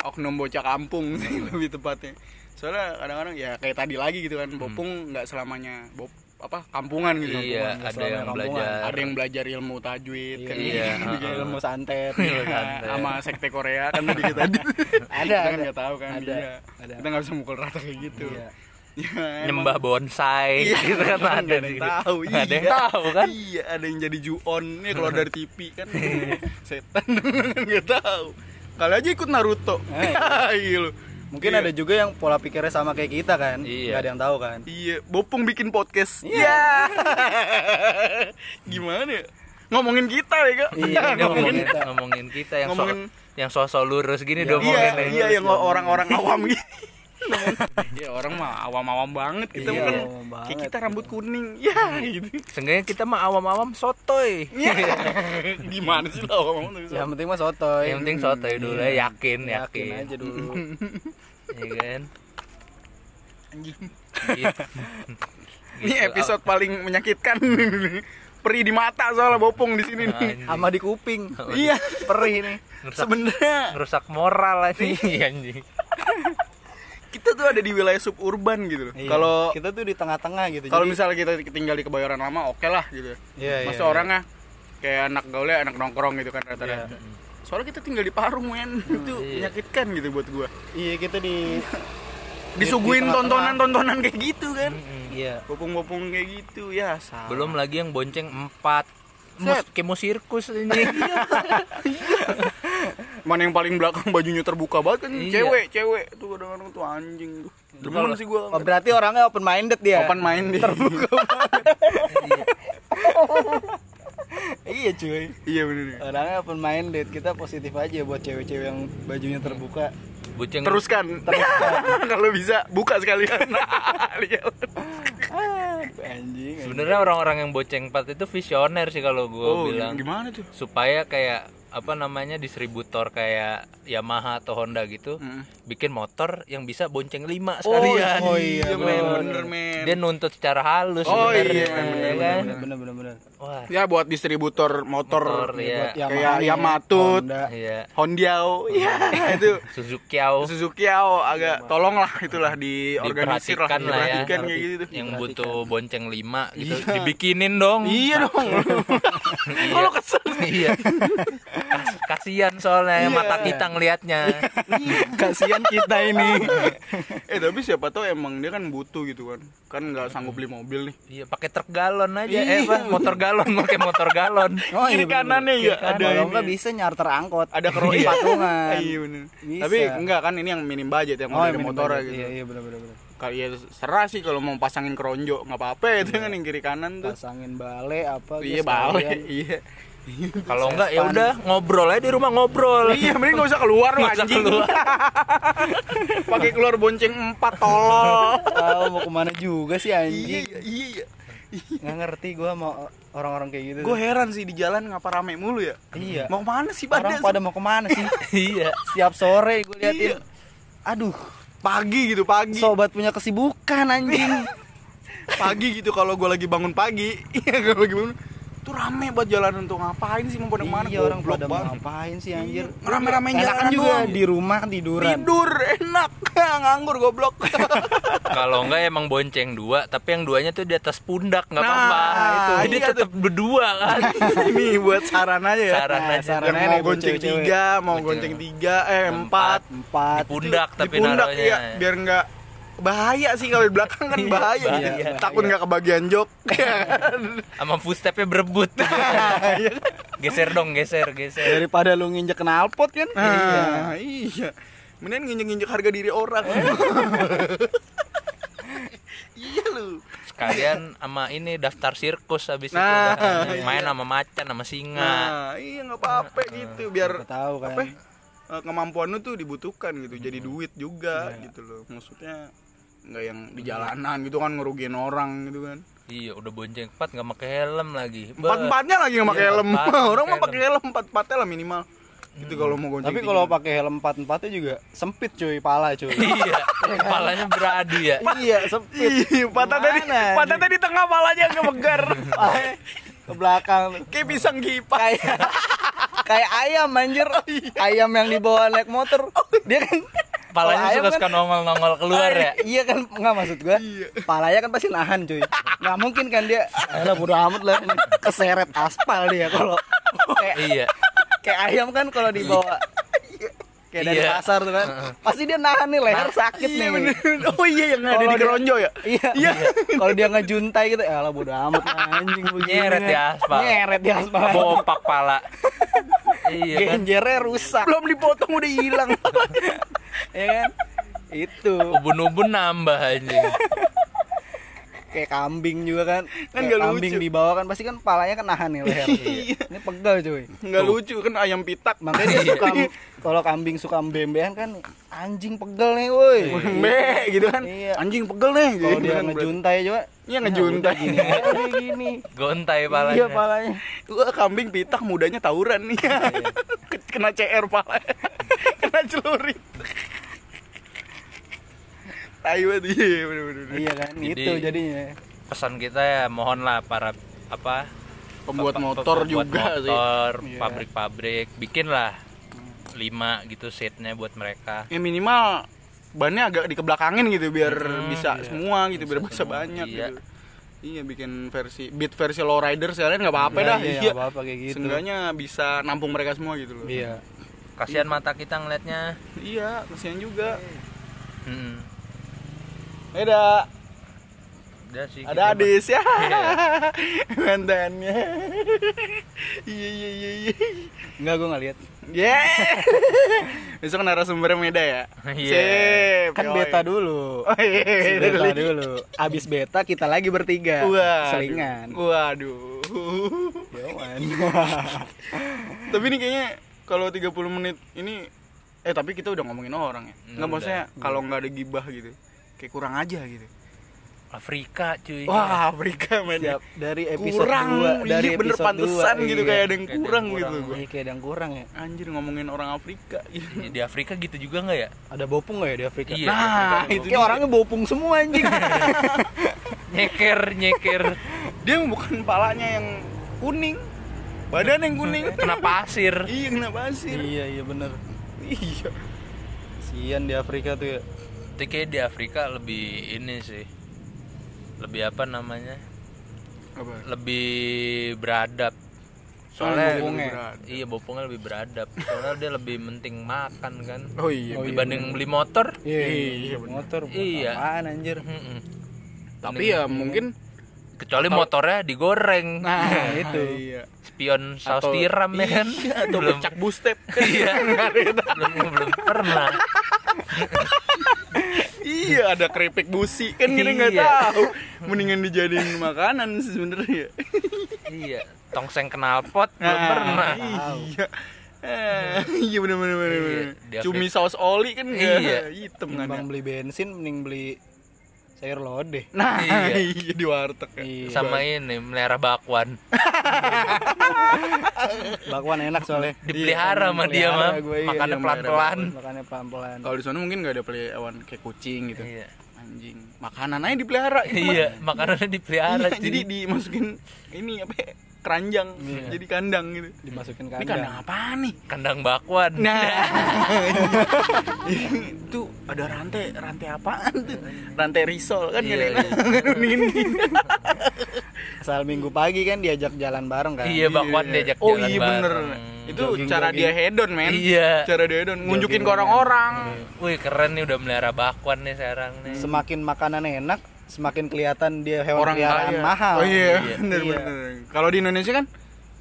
[0.00, 2.14] oknum bocah kampung sih lebih tepatnya
[2.54, 6.06] soalnya kadang-kadang ya kayak tadi lagi gitu kan bopung nggak selamanya bop
[6.38, 8.34] apa kampungan gitu Iya, Kampungan, ada yang kampungan.
[8.36, 8.66] belajar.
[8.84, 11.14] ada yang belajar ilmu tajwid kan Iya, gitu.
[11.20, 11.34] heeh.
[11.36, 12.14] ilmu santet.
[12.80, 14.54] Sama sekte Korea kan tadi kita Ada,
[15.10, 15.58] kita kan ada.
[15.60, 16.54] nggak tahu kan Ada, iya.
[16.78, 16.94] ada.
[16.94, 18.48] kita nggak bisa mukul rata kayak gitu Iya.
[18.98, 21.78] Ya, Nyembah bonsai Iya, gitu kan nggak ada ada yang sih.
[21.78, 22.16] tahu.
[22.20, 22.74] Nggak ada yang iya.
[22.82, 23.26] tahu kan.
[23.30, 25.86] iya ada yang jadi juon nih keluar dari TV kan.
[26.62, 27.06] Setan
[27.68, 28.26] nggak tahu.
[28.74, 29.76] Kali aja ikut Naruto.
[30.58, 30.90] Iya lu.
[31.28, 31.60] Mungkin Iya.
[31.60, 33.62] ada juga yang pola pikirnya sama kayak kita kan.
[33.62, 33.92] Iya.
[33.92, 34.58] Nggak ada yang tahu kan.
[34.64, 36.24] iya bopung bikin podcast.
[36.24, 36.88] Iya.
[38.72, 39.24] Gimana ya?
[39.68, 40.70] Ngomongin kita ya kak?
[40.74, 41.78] Iya, ngomongin kita.
[41.84, 46.10] ngomongin kita yang so, Ngomongin- yang sosok lurus gini Iya, dong iya iya yang orang-orang
[46.10, 46.58] awam gitu
[47.98, 51.76] Iya orang mah awam-awam banget kita Iya, mungkin awam banget kayak kita rambut kuning ya
[51.98, 54.46] gitu Seenggaknya kita mah awam-awam sotoy.
[54.50, 54.74] Iya.
[55.72, 56.72] gimana sih lo awam-awam?
[56.86, 57.84] Yang penting mah sotoy.
[57.86, 60.00] Yang penting sotoy dulu ya, yakin, Yakin yakin.
[60.00, 60.44] aja dulu.
[61.48, 62.00] Iya kan?
[63.48, 63.78] Anjing.
[64.28, 64.62] Gitu.
[65.78, 66.06] Ini Gitu.
[66.06, 67.36] episode paling menyakitkan.
[68.38, 70.46] Perih di mata soalnya bopong di sini nih.
[70.46, 71.34] Sama di kuping.
[71.52, 72.56] Iya, Perih nih.
[72.92, 74.84] Sebenarnya ngerusak moral aja
[75.24, 75.58] anjing.
[77.08, 78.94] Kita tuh ada di wilayah suburban gitu loh.
[78.94, 79.08] Iya.
[79.08, 80.64] Kalau kita tuh di tengah-tengah gitu.
[80.68, 83.16] kalau Jadi- misalnya kita tinggal di kebayoran lama oke lah gitu.
[83.36, 84.20] Iya, Masa iya, orangnya
[84.78, 86.96] kayak anak gaulnya anak nongkrong gitu kan rata-rata.
[87.42, 90.46] Soalnya kita tinggal di Parung men, itu menyakitkan gitu buat gua.
[90.76, 91.64] Iya, kita di
[92.58, 94.72] Disuguhin tontonan-tontonan kayak gitu kan.
[95.08, 95.40] iya.
[95.46, 97.30] Popung-popung kayak gitu ya salah.
[97.30, 98.84] belum lagi yang bonceng empat.
[99.38, 100.66] Mus, kayak mau sirkus ini
[103.24, 105.32] Mana yang paling belakang bajunya terbuka banget kan Iya.
[105.42, 107.52] cewek, cewek tuh kadang-kadang tuh anjing tuh.
[107.78, 108.50] Demen sih gua.
[108.50, 110.02] Oh, berarti orangnya open minded dia.
[110.02, 110.66] Open main dia.
[114.66, 115.30] iya, cuy.
[115.46, 115.86] iya bener.
[115.94, 115.98] ya.
[116.02, 117.06] Orangnya open minded.
[117.14, 119.94] Kita positif aja buat cewek-cewek yang bajunya terbuka.
[120.34, 121.06] bonceng Teruskan.
[122.10, 123.46] Kalau bisa buka sekalian.
[125.28, 126.56] Ah, anjing.
[126.64, 130.40] sebenarnya orang-orang yang bonceng empat itu visioner sih kalau gue oh, bilang gimana tuh?
[130.56, 135.44] supaya kayak apa namanya distributor kayak Yamaha atau Honda gitu Mm.
[135.64, 138.20] bikin motor yang bisa bonceng 5 sekalian.
[138.20, 139.04] oh iya, men, bener.
[139.18, 139.82] bener men.
[139.82, 142.42] Dia nuntut secara halus Oh, sebenarnya, iya, ya bener, kan?
[142.58, 143.14] Bener bener bener.
[143.38, 145.92] Wah, Ya buat distributor motor, motor ya.
[145.94, 147.44] Buat kayak Yamatut, Honda.
[147.48, 147.78] Iya.
[147.92, 148.92] Hondiao, ya
[149.34, 154.22] itu Suzuki Ao Suzuki Ao agak tolonglah itulah diorganisir lah, diperhatikan lah ya.
[154.24, 154.84] kayak gitu.
[154.90, 157.84] Yang butuh bonceng 5 gitu dibikinin dong.
[157.84, 158.46] Iya dong.
[159.74, 160.72] Kalau kesel iya.
[161.68, 163.10] Kas- kasihan soalnya Iya.
[163.10, 164.20] mata kita ngelihatnya.
[165.14, 166.30] Kasihan kita ini.
[167.32, 169.40] eh tapi siapa tahu emang dia kan butuh gitu kan.
[169.68, 170.94] Kan nggak sanggup beli mobil nih.
[171.10, 172.30] Iya, pakai truk galon aja.
[172.30, 172.42] Iya.
[172.42, 172.88] Eh, apa?
[172.88, 174.52] motor galon, pakai motor galon.
[174.70, 175.88] Oh, Kiri kanannya ya Kiri kanan.
[175.90, 176.30] ada Kalau ini.
[176.30, 177.48] nggak bisa nyarter angkot.
[177.50, 178.72] Ada keroi patungan.
[178.78, 179.22] Iya bener.
[179.38, 179.62] Bisa.
[179.62, 182.00] Tapi enggak kan ini yang minim budget yang Oh, bener-bener.
[182.02, 182.12] gitu.
[182.14, 182.96] Iya, iya bener bener bener.
[183.18, 187.02] Kali ya serah sih kalau mau pasangin keronjo nggak apa-apa itu kan yang kiri kanan
[187.02, 187.12] tuh.
[187.12, 189.18] Pasangin bale apa Iya sekalian.
[189.26, 189.58] Iya.
[190.44, 192.92] Kalau enggak ya udah ngobrol aja di rumah ngobrol.
[192.94, 194.44] Iya, mending nggak usah keluar lu anjing.
[194.44, 194.68] keluar.
[196.32, 198.40] Pakai keluar bonceng empat tolol.
[198.42, 200.46] Tahu mau ke mana juga sih anjing.
[200.48, 201.04] iya, iya.
[201.80, 203.78] Nggak ngerti gua mau orang-orang kayak gitu.
[203.84, 205.74] Gue heran sih di jalan ngapa rame mulu ya.
[205.96, 206.28] Iya.
[206.28, 208.04] Mau ke mana sih Orang pada pada mau ke mana sih?
[208.52, 208.70] iya.
[208.92, 210.08] Setiap sore gue liatin.
[210.14, 210.16] Iya.
[210.84, 211.16] Aduh,
[211.60, 212.60] pagi gitu pagi.
[212.60, 214.46] sobat punya kesibukan anjing.
[215.42, 217.16] pagi gitu kalau gue lagi bangun pagi.
[217.34, 218.14] Iya kalau lagi bangun
[218.68, 222.16] tuh rame buat jalan untuk ngapain sih mau pada ke mana iya orang pada ngapain
[222.18, 222.68] sih anjir?
[222.82, 224.06] Rame-ramein Enakan jalanan juga doang.
[224.10, 225.08] di rumah tiduran.
[225.16, 226.10] tidur enak
[226.60, 227.34] nganggur goblok
[228.38, 232.02] Kalau enggak emang bonceng dua, tapi yang duanya tuh di atas pundak nggak Nah, apa-apa.
[232.28, 232.52] itu.
[232.60, 233.98] Jadi Iya tetap berdua kan.
[234.50, 236.22] ini buat saran aja ya Saran Nah, aja.
[236.22, 237.40] saran yang aja mau gonceng cewek-cewek.
[237.40, 240.18] tiga mau gonceng tiga eh empat Empat.
[240.18, 241.42] Di pundak di tapi pundak naruhnya.
[241.42, 242.24] iya biar nggak
[242.78, 244.90] bahaya sih kalau di belakang kan Iya, bahaya, bahaya.
[244.94, 245.14] gitu.
[245.18, 246.28] takut nggak kebagian jok
[247.58, 248.70] Sama footstepnya berebut.
[250.22, 251.46] geser dong, geser, geser.
[251.54, 253.08] Daripada lu nginjek knalpot kan?
[253.12, 254.54] nah, iya
[254.98, 256.42] mending nginjek-nginjek harga diri orang
[259.36, 263.46] iya lu Sekalian sama ini daftar sirkus habis itu Nah, udah.
[263.52, 263.62] iya.
[263.64, 265.02] main sama macan sama singa.
[265.02, 267.70] nah iya nggak apa-apa gitu biar Nggak tahu kan.
[267.72, 267.94] apa ya,
[268.48, 272.50] eh, kemampuan lu tuh dibutuhkan gitu jadi duit juga gitu loh maksudnya
[273.06, 275.78] nggak yang di jalanan gitu kan ngerugiin orang gitu kan.
[276.08, 276.88] Iya, udah bonceng.
[276.88, 278.22] Empat nggak pakai helm lagi.
[278.32, 279.68] Empat empatnya lagi nggak pakai Iya, helm.
[279.76, 280.82] empat, orang mah pakai helm.
[280.88, 281.80] Empat empatnya lah minimal.
[282.38, 286.14] Gitu kalau mau gonceng Tapi kalau pakai helm empat empatnya juga sempit cuy, pala cuy.
[286.38, 288.16] iya, kepalanya beradu ya.
[288.40, 289.10] iya, sempit.
[289.36, 292.74] Ih, patah tadi patah tadi tengah palanya ngemegar Palanya
[293.28, 293.84] ke belakang.
[294.08, 295.20] Kayak pisang kipas.
[295.20, 295.38] Kayak
[296.24, 297.28] kayak ayam anjir.
[297.76, 299.28] Ayam yang dibawa naik motor.
[299.68, 300.00] Dia kan
[300.58, 302.52] Kepalanya kalau ayam suka-suka nongol-nongol keluar ya.
[302.64, 303.78] iya kan nggak maksud gua
[304.24, 305.40] palanya kan pasti nahan cuy
[305.78, 306.62] nggak mungkin kan dia
[306.98, 309.78] lah bodo amat lah ini keseret aspal dia kalau
[310.34, 310.86] kayak Iya.
[311.40, 312.76] kayak ayam kan kalau dibawa
[313.88, 314.36] kayak dari Iya.
[314.36, 314.86] pasar tuh kan
[315.18, 317.14] pasti dia nahan nih leher sakit iya nih bener
[317.50, 319.52] oh iya yang ada Kalau di keronjo ya Iya.
[319.88, 322.70] Kalau dia ngejuntai gitu, ya lah bodo amat lah, anjing begini.
[322.76, 323.58] Nyeret di aspal.
[323.58, 324.46] Nyeret di aspal.
[324.52, 325.38] Bopak pala.
[326.48, 327.00] iya kan.
[327.00, 327.84] Genjernya rusak.
[327.84, 329.10] belum dipotong udah hilang
[330.30, 330.70] ya kan?
[331.28, 333.44] Itu Ubun-ubun nambah anjing.
[335.08, 336.22] kayak kambing juga kan.
[336.52, 337.24] Kan nggak kambing lucu.
[337.24, 339.08] di bawah kan pasti kan palanya kan nahan nih leher.
[339.08, 340.44] Ini pegal cuy.
[340.44, 342.68] nggak lucu kan ayam pitak Makanya dia suka
[343.18, 344.76] kalau kambing suka mbembean kan
[345.10, 346.40] anjing pegel nih woi.
[346.78, 347.00] Be
[347.30, 347.64] gitu kan.
[347.64, 347.96] Iya.
[347.96, 349.24] Anjing pegel nih Kalau gitu dia kan.
[349.26, 350.00] ngejuntai juga.
[350.28, 350.94] Iya ngejuntai.
[350.94, 352.10] Gini aja dia gini.
[352.36, 353.26] Gontai Iya palanya.
[353.26, 353.72] palanya.
[354.06, 355.96] Wah kambing pitak mudanya tawuran nih.
[357.10, 357.96] Kena CR pala.
[358.80, 359.60] Kena celurit.
[362.38, 363.64] Tai banget iya bener-bener.
[363.74, 364.12] Iya kan?
[364.14, 365.04] Jadi- Itu jadinya.
[365.48, 367.16] Pesan kita ya mohonlah para
[367.48, 367.88] apa
[368.44, 369.88] Pembuat pe- motor pembuat juga sih.
[369.88, 370.58] motor, Iya.
[370.58, 372.16] pabrik-pabrik bikinlah
[372.94, 374.88] lima gitu seatnya buat mereka.
[374.88, 375.68] Ya minimal
[376.10, 378.44] bannya agak dikebelakangin gitu biar Hmm, bisa iya.
[378.46, 380.08] semua gitu biar Bisa bisa semua, banyak iya.
[380.08, 380.20] gitu
[380.80, 384.40] iya bikin versi beat versi low rider sekalian nggak apa-apa dah iya, iya nggak apa-apa
[384.40, 387.18] kayak gitu Seenggaknya bisa nampung mereka semua gitu loh iya
[387.78, 390.58] kasihan mata kita ngeliatnya iya kasihan juga
[391.40, 391.80] Hmm.
[393.14, 393.64] ada
[394.88, 396.40] Udah sih ada Adis ya Iya.
[397.36, 398.16] mantannya
[399.62, 400.52] iya iya iya iya
[401.16, 402.40] enggak gue nggak lihat Yeah.
[403.84, 405.02] Besok narasumbernya Meda ya.
[405.28, 405.52] Iya.
[405.52, 406.30] Sip.
[406.32, 406.56] kan yoi.
[406.56, 408.56] beta dulu Oh iya, Si beda beta lagi.
[408.58, 411.28] dulu abis beta kita lagi bertiga Waduh.
[411.28, 412.80] selingan Waduh.
[413.70, 414.20] Yowan.
[415.92, 416.46] tapi ini kayaknya
[416.88, 418.24] kalau 30 menit ini
[418.80, 420.16] eh tapi kita udah ngomongin orang ya.
[420.16, 422.10] Hmm, Enggak maksudnya kalau nggak ada gibah gitu.
[422.56, 423.44] Kayak kurang aja gitu.
[424.28, 426.36] Afrika cuy Wah, Afrika men.
[426.44, 427.68] Siap dari episode Kurang,
[428.04, 429.48] 2 dari iya bener episode pantesan 2, gitu iya.
[429.48, 430.52] kayak ada yang Kayak kurang gitu kurang.
[430.52, 430.76] gua.
[430.76, 433.48] Iya, kayak ada yang kurang ya Anjir ngomongin orang Afrika gitu.
[433.56, 436.28] Ya, di Afrika gitu juga nggak ya ada bopung nggak ya di Afrika Iya.
[436.28, 438.44] Nah, Afrika itu kayak orangnya bopung semua anjing
[439.96, 441.02] nyeker nyeker
[441.64, 442.86] Dia bukan palanya yang
[443.40, 443.76] kuning.
[444.48, 445.24] Badan yang kuning.
[445.38, 447.18] kena pasir iya, kena pasir.
[447.18, 447.92] iya iya bener
[448.40, 448.88] Iya.
[449.82, 451.00] sian di Afrika tuh ya
[451.52, 453.66] tapi kayak di Afrika lebih ini sih
[454.78, 455.74] lebih apa namanya
[456.72, 457.02] Apa?
[457.08, 457.48] lebih
[458.16, 458.72] beradab
[459.50, 460.30] Soalnya soalnya bopongnya.
[460.66, 464.54] iya bopongnya lebih beradab soalnya dia lebih penting makan kan Oh iya.
[464.54, 466.72] Oh, iya, dibanding beli motor iya Iya, bener.
[466.72, 467.52] motor Iya.
[467.52, 468.58] apaan anjir Mm-mm.
[469.38, 470.24] Tapi ya mungkin
[470.98, 472.90] kecuali motornya digoreng nah
[473.22, 473.40] itu.
[473.70, 473.82] Iya.
[474.00, 476.98] spion saus Atau- tiram ya kan Iya, atau belum pecak bustep.
[477.24, 479.50] iya belum belum pernah
[481.80, 484.04] iya, ada keripik busi kan kita nggak Iya.
[484.28, 484.44] tahu.
[484.84, 487.06] Mendingan dijadiin makanan sih sebenarnya.
[487.88, 490.32] iya tongseng knalpot belum Nah, pernah
[490.84, 491.06] Iya.
[491.58, 493.46] Eh, iya bener bener bener.
[493.68, 495.50] Iya, Cumi saus oli kan Iya.
[495.50, 496.06] hitam kan.
[496.06, 496.28] Timbang ya.
[496.28, 497.46] beli bensin mending beli
[498.38, 499.82] sayur lodeh Nah, Iya.
[499.82, 500.80] iya di warteg ya.
[500.80, 501.06] Iya.
[501.10, 502.76] sama ini melihara bakwan
[505.28, 509.94] bakwan enak soalnya dipelihara sama dia mah iya, makannya iya, pelan pelan makannya pelan-pelan Kalau
[509.94, 512.02] di sana mungkin nggak ada peliharaan kayak kucing gitu.
[512.02, 512.26] iya
[512.58, 512.96] Anjing.
[513.18, 514.20] Makanan aja dipelihara.
[514.24, 514.52] itu mah.
[514.52, 516.84] iya makanannya dipelihara Iya, jadi dimasukin
[517.32, 517.90] ini apa ya,
[518.28, 519.02] keranjang Iya.
[519.08, 519.88] jadi kandang gitu.
[520.04, 520.68] Dimasukin ini kandang.
[520.68, 521.54] kandang apaan nih?
[521.64, 522.52] Kandang bakwan.
[522.54, 522.92] Nah.
[525.24, 527.40] Itu ada rantai rantai apaan tuh?
[527.72, 529.52] Rantai risol kan Iya, kan iya.
[529.56, 529.88] ini
[531.58, 533.64] asal minggu pagi kan diajak jalan bareng kan?
[533.66, 535.20] Iya bakwan diajak oh jalan iya bener.
[535.24, 535.48] bareng.
[535.86, 536.58] itu Jogging, cara jogging.
[536.58, 537.32] dia hedon men.
[537.32, 537.70] Iya.
[537.84, 538.38] cara dia hedon.
[538.42, 539.52] Ngunjukin ke orang-orang
[539.98, 542.36] wih keren nih udah melihara bakwan nih sekarang nih.
[542.36, 546.76] Semakin makanan enak semakin kelihatan dia hewan orang peliharaan kaya mahal oh iya, Iya.
[546.84, 547.16] bener Iya.
[547.18, 548.44] bener kalau di Indonesia kan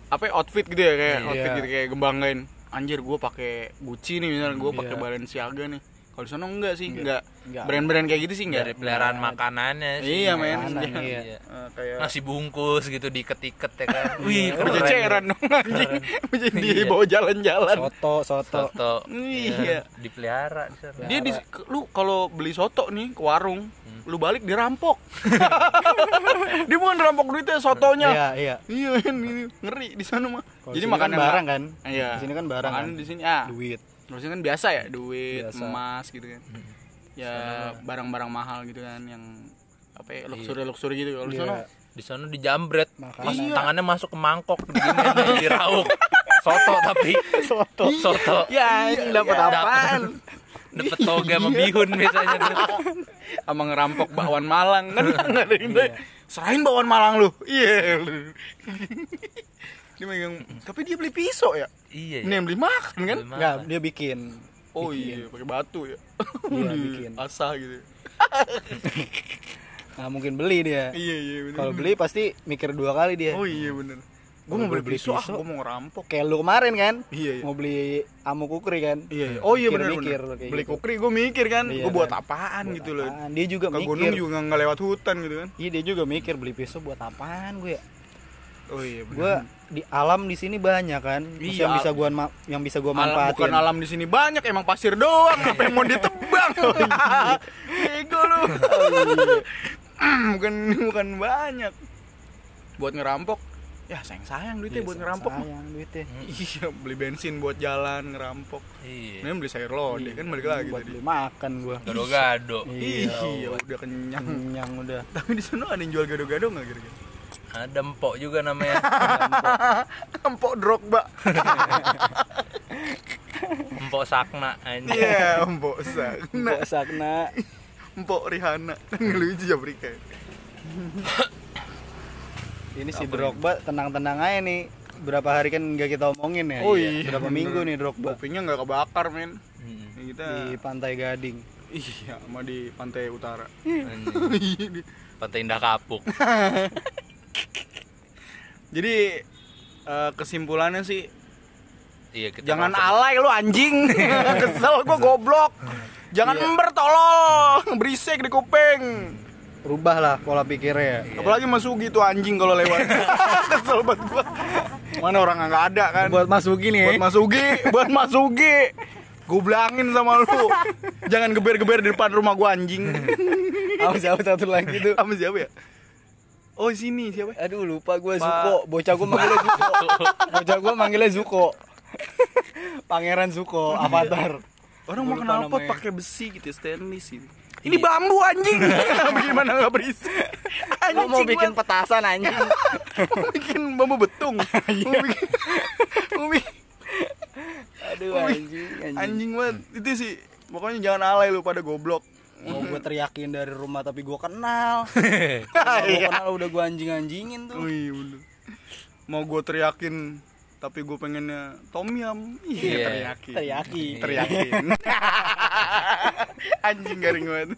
[0.07, 1.27] apa ya, outfit gitu ya kayak Iya.
[1.27, 5.01] outfit gitu kayak gembanggain anjir gue pakai Gucci nih misalnya gue pakai Iya.
[5.01, 5.81] Balenciaga nih
[6.17, 7.65] kalau di sana enggak sih enggak, Enggak.
[7.69, 8.65] brand-brand kayak gitu sih enggak.
[8.65, 10.25] Dari peliharaan makanannya sih.
[10.25, 10.57] Iya men.
[10.65, 11.19] Makanan, Iya.
[11.21, 11.37] iya.
[11.37, 14.05] Eh, kayak nasi bungkus gitu diiket-iket ya kan.
[14.25, 15.91] Wih keren berceceran dong anjing.
[16.33, 16.49] Iya.
[16.81, 17.77] dibawa jalan-jalan.
[17.77, 18.59] Soto soto.
[18.65, 18.93] Soto.
[19.13, 19.85] Iya.
[20.01, 21.05] dipelihara di sana.
[21.05, 21.31] dia di
[21.69, 23.69] lu kalau beli soto nih ke warung
[24.09, 24.97] lu balik dirampok.
[26.65, 28.09] Dia bukan rampok duitnya sotonya.
[28.09, 28.55] Iya iya.
[28.65, 28.89] Iya
[29.61, 30.41] ngeri di sana mah.
[30.65, 31.61] Jadi makan kan barang kan?
[31.85, 32.09] Iya.
[32.15, 32.97] di sini kan barang Makanan kan?
[32.97, 33.45] di sini ah.
[33.45, 33.77] Duit
[34.07, 35.63] Maksudnya kan biasa ya duit Biasa.
[35.63, 36.41] emas gitu kan.
[37.17, 37.35] Ya
[37.83, 39.23] barang-barang mahal gitu kan yang
[39.97, 41.17] apa ya luxury luxury gitu.
[41.17, 41.53] Kalau di sana?
[41.57, 41.65] Iya.
[41.97, 42.89] di sana dijambret.
[43.01, 43.25] Makanan.
[43.25, 43.53] Mas, Iya.
[43.57, 45.87] tangannya masuk ke mangkok begini dirauk.
[46.45, 47.11] Soto tapi.
[47.41, 47.85] Soto.
[47.97, 48.37] Soto.
[48.53, 49.49] Ya ini dapat iya.
[49.49, 50.01] apaan?
[50.77, 52.37] Dapet toga sama bihun biasanya.
[52.37, 52.79] Tuh
[53.49, 54.93] sama ngerampok bakwan Malang.
[54.93, 55.73] Kan nggak ada yang
[56.29, 57.29] serahin bakwan Malang lu.
[57.49, 57.97] Iya.
[57.97, 58.13] lu.
[59.97, 61.65] dia megang tapi dia beli pisau ya?
[61.89, 62.37] Iya ini ya.
[62.37, 63.17] yang beli makan kan?
[63.19, 63.57] Beli makan.
[63.65, 64.17] Dia bikin.
[64.71, 65.97] Oh iya pakai batu ya?
[66.47, 67.11] Iya, Di bikin.
[67.17, 67.81] asah gitu
[69.97, 70.93] nggak mungkin beli dia.
[70.93, 71.57] Iya iya bener.
[71.57, 73.33] Kalau beli pasti mikir dua kali dia.
[73.33, 73.97] Oh iya bener.
[74.47, 76.05] Gue mau beli beli pisau ah gue mau ngerampok.
[76.05, 76.95] Kayak lu kemarin kan?
[77.09, 77.43] Iya iya.
[77.43, 77.79] Mau beli
[78.23, 78.97] amuk kukri kan?
[79.09, 79.39] Iya, iya.
[79.41, 80.37] Oh iya benar benar.
[80.37, 80.71] kayak Beli gitu.
[80.71, 82.21] kukri gue mikir kan, Iya, gue buat kan.
[82.21, 83.09] apaan Buat gitu loh.
[83.27, 84.13] dia juga Ke gunung mikir.
[84.15, 85.47] juga nggak lewat hutan gitu kan.
[85.57, 87.81] iya dia juga mikir beli pisau buat apaan gue ya
[88.67, 89.33] Oh iya gue
[89.67, 91.67] di alam di sini banyak kan Iya.
[91.67, 92.07] yang bisa gua
[92.45, 95.35] yang bisa gua Alam, manfaatin bukan alam di sini banyak, emang pasir doang.
[95.37, 96.51] Apa yang mau ditebang?
[97.99, 98.41] Ego lu.
[100.33, 100.53] bukan
[100.85, 101.73] bukan banyak.
[102.77, 103.39] Buat ngerampok,
[103.87, 105.31] ya sayang sayang duitnya Iya, buat ngerampok.
[105.31, 105.41] mah.
[105.41, 106.03] sayang duitnya
[106.37, 108.61] Iya, beli bensin buat jalan ngerampok.
[108.83, 110.91] iya beli sayur lodeh kan balik lagi buat tadi.
[110.91, 114.23] beli makan gua gado-gado Iya, udah kenyang.
[114.23, 116.95] kenyang udah Tapi di sana ada yang jual gado-gado nggak kira-kira?
[117.49, 118.77] Ada empok juga namanya
[120.27, 121.01] Empok Drogba.
[121.23, 121.37] empok
[123.79, 124.91] Empok Sakna anjing.
[124.93, 126.27] Iya, Mbok Sakna.
[126.33, 127.13] Mbok Sakna.
[127.95, 128.73] Mbok Rihanna.
[128.93, 129.87] Lucu ya mereka.
[132.75, 134.67] Ini si Drogba tenang-tenang aja nih.
[134.97, 136.61] Berapa hari kan nggak kita omongin ya?
[136.61, 137.37] Oh iya, Berapa bener.
[137.37, 139.37] minggu nih Drogba Kupingnya nggak kebakar, men.
[139.57, 141.37] Hmm, Ya, kita di Pantai Gading.
[141.69, 143.43] iya, sama di pantai utara.
[145.17, 146.01] Pantai Indah Kapuk.
[148.69, 148.95] Jadi
[149.83, 151.07] eh, kesimpulannya sih
[152.07, 153.75] Iya, kita jangan langsung- alay lu anjing.
[154.41, 155.51] Kesel gua goblok.
[156.09, 156.45] Jangan Iya.
[156.45, 157.37] ember tolol,
[157.77, 158.81] berisik di kuping.
[159.61, 161.19] Rubahlah pola pikirnya ya.
[161.19, 162.89] Apalagi Mas Ugi tuh anjing kalau lewat.
[163.51, 164.23] Kesel banget gua.
[164.97, 166.07] Mana orang nggak ada kan?
[166.09, 166.85] Buat Mas Ugi nih.
[166.89, 168.57] buat Mas Ugi, buat Mas Ugi.
[169.27, 170.47] Gue bilangin sama lu,
[171.05, 172.87] jangan geber-geber di depan rumah gua anjing.
[173.77, 174.95] Sama siapa satu lagi tuh.
[174.95, 175.47] Sama siapa ya?
[176.57, 177.37] Oh sini siapa?
[177.37, 178.17] Aduh lupa gue.
[178.17, 178.65] Zuko.
[178.65, 180.03] Bocah gue manggilnya Zuko.
[180.33, 181.45] Bocah gue manggilnya Zuko.
[182.89, 184.41] Pangeran Zuko, Avatar.
[184.87, 187.27] Orang mau kenal pot pakai besi gitu, stainless gitu.
[187.67, 188.63] Ini bambu anjing.
[189.17, 190.13] Bagaimana nggak berisik?
[190.95, 192.31] Lo mau Anjing, bikin petasan anjing.
[193.11, 194.35] mau bikin bambu betung.
[194.71, 194.87] Iya.
[194.87, 195.27] mau bikin,
[196.15, 196.55] mau bikin
[197.91, 198.95] Aduh anjing, anjing.
[198.95, 199.55] anjing banget.
[199.75, 200.13] Itu sih.
[200.47, 202.05] Pokoknya jangan alay lu pada goblok.
[202.39, 204.85] Mau gue teriakin dari rumah tapi gue kenal.
[205.55, 206.07] Kalau gue Iya.
[206.07, 207.57] kenal udah gue anjing-anjingin tuh.
[207.57, 208.19] Oh iya bener.
[209.05, 209.95] Mau gue teriakin
[210.57, 212.37] tapi gue pengennya tom yum.
[212.43, 212.85] Iya, Iya.
[212.85, 213.33] teriakin.
[213.33, 213.85] Teriyaki.
[213.97, 214.65] Teriakin.
[216.63, 217.49] Anjing garing banget.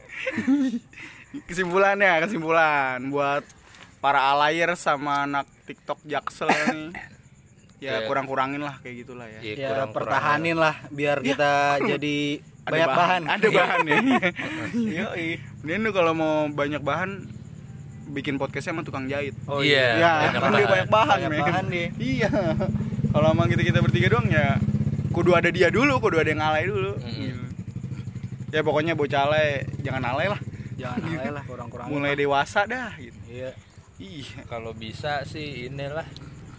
[1.45, 3.43] Kesimpulannya, kesimpulan buat
[3.99, 6.89] para alayer sama anak TikTok Jaksel nih.
[7.79, 9.39] Ya Kayak- kurang-kurangin lah kayak gitulah ya.
[9.39, 9.95] Iya, Ya kurang-kurang.
[10.11, 13.21] pertahanin lah biar kita jadi Ada banyak bahan.
[13.25, 13.97] Ada bahan ya.
[15.05, 15.27] Yoi.
[15.63, 17.09] Lu kalau mau banyak bahan
[18.09, 19.37] bikin podcastnya sama tukang jahit.
[19.45, 20.69] Oh Iya, ya, banyak kan dia bahan.
[20.69, 21.87] banyak bahan, Banyak bahan dia.
[21.95, 22.29] Iya.
[23.09, 24.57] Kalau emang kita kita bertiga doang ya
[25.09, 26.93] kudu ada dia dulu, kudu ada yang alay dulu.
[26.95, 27.13] Mm-mm.
[27.17, 27.43] Gitu.
[28.49, 30.39] Ya pokoknya bocah alay jangan alay lah.
[30.77, 31.91] Jangan alay lah kurang-kurangin.
[31.91, 33.17] Mulai dewasa dah gitu.
[33.29, 33.51] Iya.
[33.99, 34.45] Iya.
[34.45, 36.05] Kalau bisa sih inilah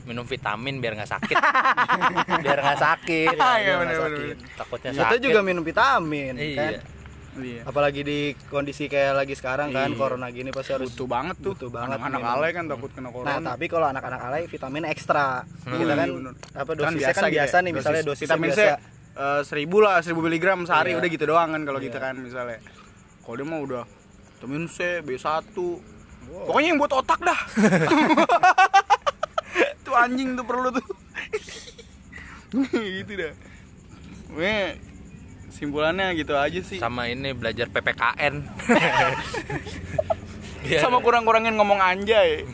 [0.02, 1.36] minum vitamin biar nggak sakit.
[2.42, 3.28] Biar nggak sakit.
[3.30, 4.36] Biar nggak bener, sakit.
[4.36, 4.36] bener.
[4.54, 5.20] Takutnya Kita sakit.
[5.20, 6.56] juga minum vitamin Iya.
[6.56, 6.72] kan.
[7.32, 7.62] Iya.
[7.62, 9.96] Apalagi di kondisi kayak lagi sekarang kan Iya.
[9.96, 11.52] corona gini pasti harus Butuh banget tuh.
[11.52, 13.30] butuh banget Anak-anak alay kan takut kena corona.
[13.32, 15.46] Nah, tapi kalau anak-anak alay vitamin ekstra.
[15.62, 15.76] Hmm.
[15.76, 16.32] Kita kan Iya, bener.
[16.34, 17.60] apa Kan dosisnya kan biasa, gitu ya.
[17.60, 18.76] nih misalnya dosis vitamin C biasa.
[19.12, 20.98] eh, seribu lah, seribu miligram sehari Iya.
[20.98, 21.86] udah gitu doang kan kalau Iya.
[21.86, 22.58] kita kan misalnya.
[23.20, 23.82] Kalau dia mah udah
[24.34, 25.54] vitamin C, B1.
[26.30, 27.40] Pokoknya yang buat otak dah.
[29.90, 30.86] tuh anjing tuh perlu tuh.
[33.02, 33.34] gitu dah.
[34.30, 34.78] Pokoknya
[35.50, 36.78] simpulannya gitu aja sih.
[36.78, 38.34] sama ini belajar PPKN.
[40.62, 42.46] biar, Sama kurang-kurangin ngomong anjay.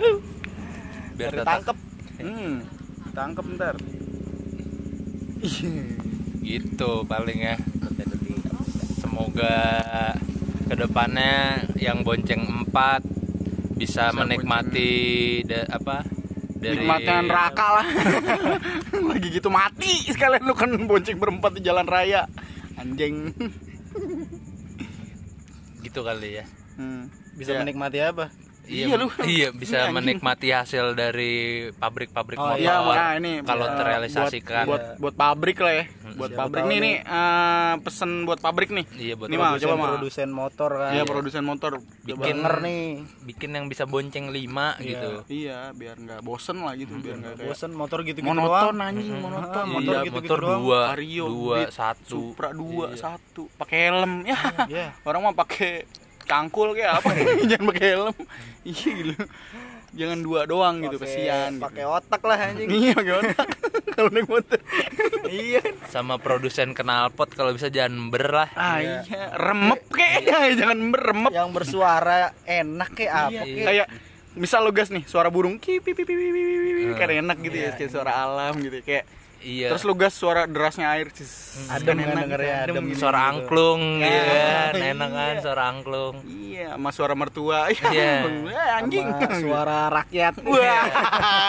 [1.16, 1.76] biar tetap Ditangkep.
[2.20, 2.54] Hmm.
[3.14, 3.76] Tangkep ntar.
[6.42, 7.56] gitu paling ya.
[8.98, 9.56] Semoga
[10.66, 13.02] ke depannya yang bonceng 4
[13.80, 14.92] bisa, Bisa menikmati
[15.48, 16.04] da- apa
[16.60, 17.86] dari Nikmatnya neraka lah.
[19.10, 22.28] Lagi gitu mati sekalian lu kan bonceng berempat di jalan raya.
[22.76, 23.32] Anjing.
[25.80, 26.44] gitu kali ya.
[26.76, 27.08] Hmm.
[27.34, 27.64] Bisa Ya.
[27.64, 28.28] menikmati apa?
[28.62, 29.06] Iya, Iya, lu.
[29.24, 31.32] iya bisa Iya, menikmati hasil dari
[31.72, 32.58] pabrik-pabrik Oh, motor.
[32.58, 34.64] Iya, nah ini kalau eh, terrealisasikan.
[34.64, 35.84] buat, buat buat pabrik lah ya.
[36.12, 36.80] Buat Siapa pabrik nih nih.
[36.80, 38.84] nih eh, pesen buat pabrik nih.
[38.92, 40.90] Iya, buat Ini mah Produsen- coba produsen motor kan.
[40.92, 41.72] Iya, produsen motor.
[42.00, 42.84] bikin Denger nih.
[43.24, 44.38] bikin yang bisa bonceng 5
[44.76, 44.86] Iya.
[44.86, 45.10] gitu.
[45.26, 48.80] Iya, biar nggak bosen lah gitu, biar nggak kayak Bosen motor gitu-gitu monoton doang.
[48.84, 49.56] anjing, monoton.
[49.56, 50.60] Ah, motor iya, gitu-gitu motor doang.
[50.60, 52.18] dua, Vario, dua, satu.
[52.28, 52.98] Supra dua, Iya.
[53.00, 53.42] satu.
[53.52, 54.12] Pakai helm.
[54.22, 54.38] Ya.
[54.70, 54.86] Iya.
[55.02, 55.86] Orang mah pakai
[56.30, 57.10] cangkul kayak apa
[57.50, 58.14] jangan pakai helm.
[58.62, 59.14] Iya gitu.
[59.90, 61.50] Jangan dua doang gitu, Pakai- kesian.
[61.52, 61.62] gitu.
[61.66, 62.68] Pakai otak lah anjing.
[62.78, 63.48] Iya, pakai otak.
[63.98, 64.60] Kalau naik motor.
[65.26, 65.60] iya.
[65.86, 68.48] Sama produsen knalpot kalau bisa jangan ber lah.
[68.54, 69.02] Ah Iya.
[69.02, 70.22] iya, remep kayak
[70.56, 71.30] jangan meremep.
[71.30, 73.42] Yang bersuara enak kayak apa Iya.
[73.42, 73.66] kayak.
[73.66, 73.86] Kayak
[74.32, 76.92] misal lo gas nih, suara burung ki pi pi pi pi pi pi, pi, pi,
[76.94, 79.04] kan enak gitu ya, Iya, kayak suara alam gitu kayak.
[79.40, 79.72] Iya.
[79.72, 81.56] Terus lo gas suara derasnya air, cis.
[81.66, 82.98] Adem Kan enak dengernya, gitu, adem gitu.
[83.00, 84.22] suara angklung gitu Iya.
[84.30, 86.14] kan, enak kan suara angklung.
[86.28, 87.60] Iya, sama suara mertua.
[87.90, 88.12] Iya.
[88.28, 89.06] Eh, anjing.
[89.08, 90.34] Sama suara rakyat.
[90.50, 90.84] Wah,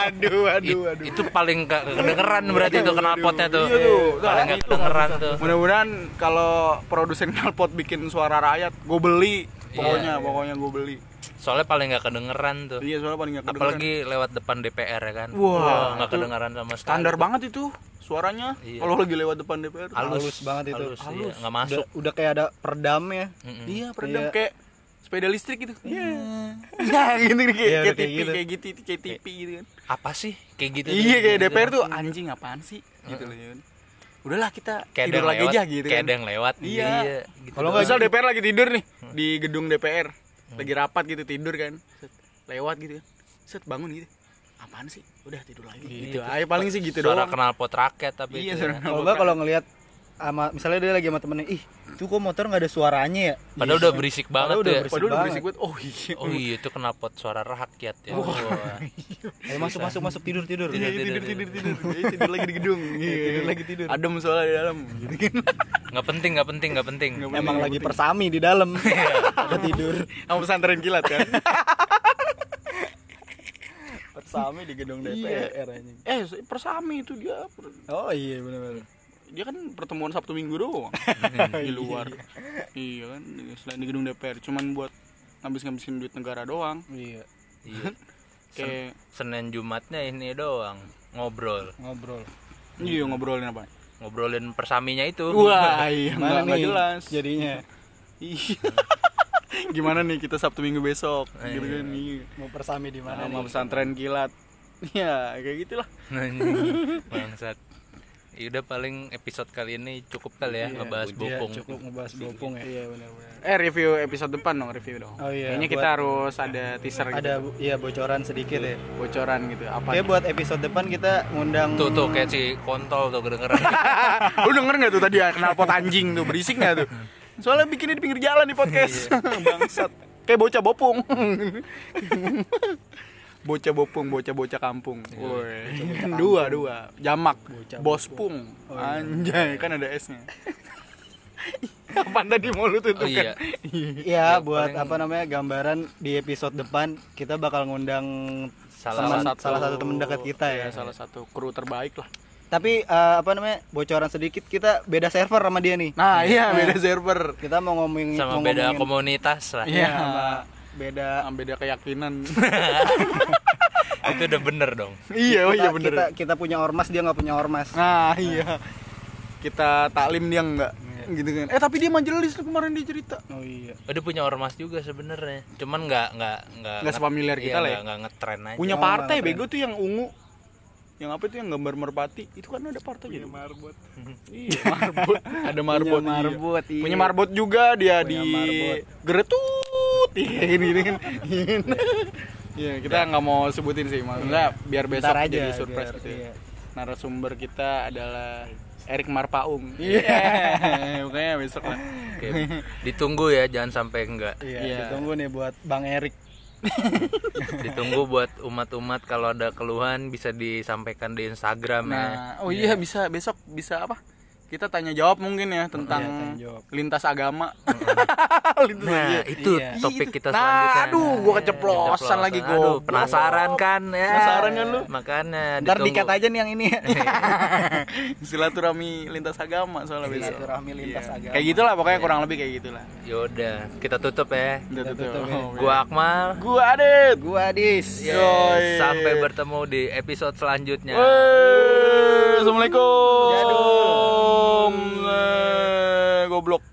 [0.07, 1.05] aduh, aduh, aduh.
[1.05, 3.65] Itu paling gak kedengeran berarti itu knalpotnya tuh.
[3.67, 4.01] Iya tuh.
[4.19, 5.33] Paling gak kedengeran tuh.
[5.37, 6.53] Mudah-mudahan kalau
[6.87, 9.37] produsen knalpot bikin suara rakyat, gue beli.
[9.71, 10.21] Pokoknya, Iya.
[10.21, 10.95] pokoknya gue beli.
[11.37, 12.79] Soalnya paling gak kedengeran tuh.
[12.79, 13.71] Iya, soalnya paling gak kedengeran.
[13.71, 15.29] Apalagi lewat depan DPR ya kan.
[15.33, 16.81] Wah, nggak itu kedengeran sama sekali.
[16.83, 17.63] standar banget itu
[17.99, 18.79] suaranya Iya.
[18.79, 19.87] kalau lagi lewat depan DPR.
[19.89, 20.83] Halus, Halus banget itu.
[20.83, 21.05] Halus, iya.
[21.07, 21.33] Halus.
[21.33, 21.85] nggak Udah, masuk.
[21.93, 23.25] udah kayak ada peredamnya.
[23.41, 23.65] Mm-mm.
[23.65, 24.31] Iya, peredam Iya.
[24.31, 24.51] kayak
[25.01, 25.73] sepeda listrik gitu.
[25.81, 26.07] Iya.
[26.81, 28.31] Ya, gitu nih, kayak, Iya, kayak udah kayak TV, gitu.
[28.31, 29.65] kayak gitu, kayak TV gitu kan.
[29.89, 30.87] Apa sih kayak gitu?
[30.89, 32.79] Iya, kayak DPR tuh anjing apaan sih?
[33.03, 33.35] Gitu loh.
[34.21, 34.27] Kan.
[34.29, 36.05] udahlah kita kayak tidur lagi lewat aja gitu kayak kan.
[36.05, 36.91] ada yang lewat Iya.
[37.41, 40.07] gitu kalau nggak misal DPR lagi tidur nih di gedung DPR
[40.51, 41.73] lagi rapat gitu tidur kan.
[41.97, 42.11] Set,
[42.45, 43.05] lewat gitu kan.
[43.47, 44.07] Set bangun gitu.
[44.59, 45.01] Apaan sih?
[45.23, 45.87] Udah tidur lagi.
[45.87, 46.19] Gitu.
[46.21, 47.31] aja paling sih gitu suara doang.
[47.31, 48.77] knalpot raket tapi iya ya.
[48.77, 49.63] Kalau enggak kalau ngelihat
[50.23, 51.61] sama misalnya dia lagi sama temennya, ih,
[51.91, 53.35] itu kok motor nggak ada suaranya ya?
[53.51, 54.79] padahal udah berisik banget Padahal tuh udah ya.
[54.79, 55.25] berisik Padahal udah banget.
[55.25, 55.57] berisik banget.
[55.59, 56.13] Oh iya.
[56.15, 58.37] oh iya itu knalpot suara rakyat ya Wah.
[59.49, 60.69] Ayo masuk masuk masuk tidur tidur.
[60.69, 62.81] Iya, Tidur, tidur, tidur, tidur, tidur, Iya, tidur lagi di gedung.
[63.01, 63.87] Iya, tidur lagi tidur.
[63.87, 64.77] Adem soalnya di dalam.
[65.01, 65.33] Gitu kan.
[65.91, 68.69] nggak penting nggak penting nggak penting Nggak Emang lagi nggak persami di dalam.
[69.35, 69.95] Ada tidur.
[70.23, 71.27] Sama pesantren kilat kan.
[74.11, 75.97] Persami di gedung DPR anjing.
[76.03, 77.43] eh, persami itu dia.
[77.87, 78.83] Oh iya benar-benar.
[79.31, 80.91] Dia kan pertemuan Sabtu Minggu doang
[81.63, 82.11] di luar.
[82.73, 83.21] Iya kan,
[83.57, 84.91] selain di gedung DPR cuman buat
[85.41, 86.83] ngabis-ngabisin duit negara doang.
[86.87, 87.23] Iya,
[87.63, 87.95] Iya.
[88.51, 90.75] Kayak Senin Jumatnya ini doang
[91.11, 92.19] ngobrol ngobrol.
[92.77, 93.63] iya ngobrolin apa?
[93.99, 97.01] ngobrolin persaminya itu Wah, iya Mana nggak jelas.
[97.07, 97.63] jadinya
[98.19, 98.59] Iya.
[99.69, 101.85] Gimana nih kita Sabtu Minggu besok gitu kan.
[101.87, 102.27] Iya.
[102.35, 103.45] mau persami di mana Sama nih?
[103.45, 104.31] pesantren kilat.
[104.91, 105.87] Ya, kayak gitulah.
[107.07, 107.55] bangsat
[108.31, 112.51] ya udah paling episode kali ini cukup kali ya ngebahas Iya, bopong cukup ngebahas bopong
[112.57, 112.63] ya.
[112.63, 113.29] Iya benar-benar.
[113.41, 115.13] Eh review episode depan dong, review dong.
[115.19, 117.19] Oh iya, Kayaknya kita harus ada teaser gitu.
[117.19, 118.75] Ada iya bocoran sedikit ya.
[118.95, 119.63] bocoran gitu.
[119.67, 119.89] Apa?
[119.91, 123.59] Kayak buat episode depan kita ngundang tuh tuh kayak si kontol tuh kedengeran
[124.47, 126.87] Lu denger gak tuh tadi ya knalpot anjing tuh berisik gak tuh?
[127.41, 129.09] Soalnya bikinnya di pinggir jalan di podcast.
[129.45, 129.91] Bangsat.
[130.23, 130.97] Kayak bocah bopung.
[133.41, 135.01] bocah bopung, bocah-bocah kampung.
[135.11, 135.73] Woi.
[136.21, 136.75] Dua, dua.
[136.95, 137.37] Jamak.
[137.77, 138.45] Bos pung.
[138.67, 140.21] Anjay, kan ada S-nya.
[141.91, 143.37] Kapan tadi mau lu tutup oh iya kan?
[144.07, 148.05] Iya, buat apa namanya gambaran di episode depan kita bakal ngundang
[148.71, 150.69] salah Teman- salah satu teman dekat kita ya.
[150.69, 152.07] salah satu kru terbaik lah.
[152.47, 155.91] Tapi eh, apa namanya bocoran sedikit kita beda server sama dia nih.
[155.93, 157.33] Nah, iya beda server.
[157.35, 158.79] Kita mau ngomongin sama mau beda ngomongin-
[159.17, 159.89] komunitas lah Iya.
[159.89, 160.25] sama
[160.73, 162.23] beda Ah, beda keyakinan.
[164.11, 165.87] itu udah bener dong iya, oh iya kita, bener.
[165.87, 167.71] kita kita punya ormas dia nggak punya ormas.
[167.71, 168.59] Nah, iya.
[169.39, 170.73] Kita taklim dia enggak
[171.07, 171.47] gitu kan.
[171.49, 173.17] Eh, tapi dia majelis tuh kemarin dia cerita.
[173.29, 173.73] Oh iya.
[173.81, 177.73] udah punya ormas juga sebenarnya cuman nggak nggak nggak Nggak sepamiliar kita lah ya.
[177.73, 180.07] nggak nggak ngetren aja Punya Oh, partai nggak bego tuh yang ungu.
[180.97, 182.23] Yang apa itu yang gambar merpati?
[182.37, 183.73] Itu kan ada partai jadi marbot.
[184.29, 185.17] iya, marbot.
[185.49, 185.97] Ada marbot.
[185.97, 186.73] Punya marbot, iya.
[186.77, 186.83] iya.
[186.85, 188.77] Punya marbot juga dia Punya di marbot.
[189.01, 189.60] Geretut.
[190.13, 190.95] Iya, ini ini kan.
[192.51, 196.17] Iya, kita nggak mau sebutin sih, maksudnya biar besok aja, jadi surprise biar- gitu ya.
[196.19, 196.31] iya.
[196.71, 198.47] Narasumber kita adalah
[198.83, 199.71] Erik Marpaung.
[199.77, 200.19] Iya,
[201.05, 201.79] pokoknya besok lah.
[202.13, 202.27] Oke,
[202.85, 204.77] ditunggu ya jangan sampai enggak Iya, Iya.
[204.85, 206.11] ditunggu nih buat Bang Erik.
[207.65, 212.09] ditunggu buat umat-umat kalau ada keluhan bisa disampaikan di Instagram ya Nah,
[212.39, 213.97] oh iya bisa besok bisa apa?
[214.51, 216.61] Kita tanya jawab mungkin ya tentang Iya, tanya jawab.
[216.69, 217.55] lintas agama.
[218.67, 219.21] lintas nah iya.
[219.25, 219.79] itu Iya.
[219.79, 222.79] topik kita Nah, selanjutnya aduh, gua keceplosan lagi, Aduh, goblok.
[222.83, 224.79] penasaran kan ya Penasaran kan lu?
[224.85, 226.67] makanya Ntar dikat aja nih yang ini.
[228.21, 230.11] Silaturahmi lintas agama soalnya.
[230.11, 231.15] Silaturahmi lintas Iya.
[231.15, 231.33] agama.
[231.33, 232.83] Kayak gitulah pokoknya kurang lebih kayak gitulah.
[233.01, 234.99] yaudah kita tutup ya Udah tutup.
[235.05, 235.35] tutup ya.
[235.37, 237.15] Oh, gua Akmal Gua Adit.
[237.17, 237.87] Gua Adis.
[237.99, 238.77] Yes, Yoi.
[238.77, 243.31] sampai bertemu di episode selanjutnya Wey, Assalamualaikum.
[243.31, 244.40] Jadul.
[245.13, 246.70] Eh, Goblok.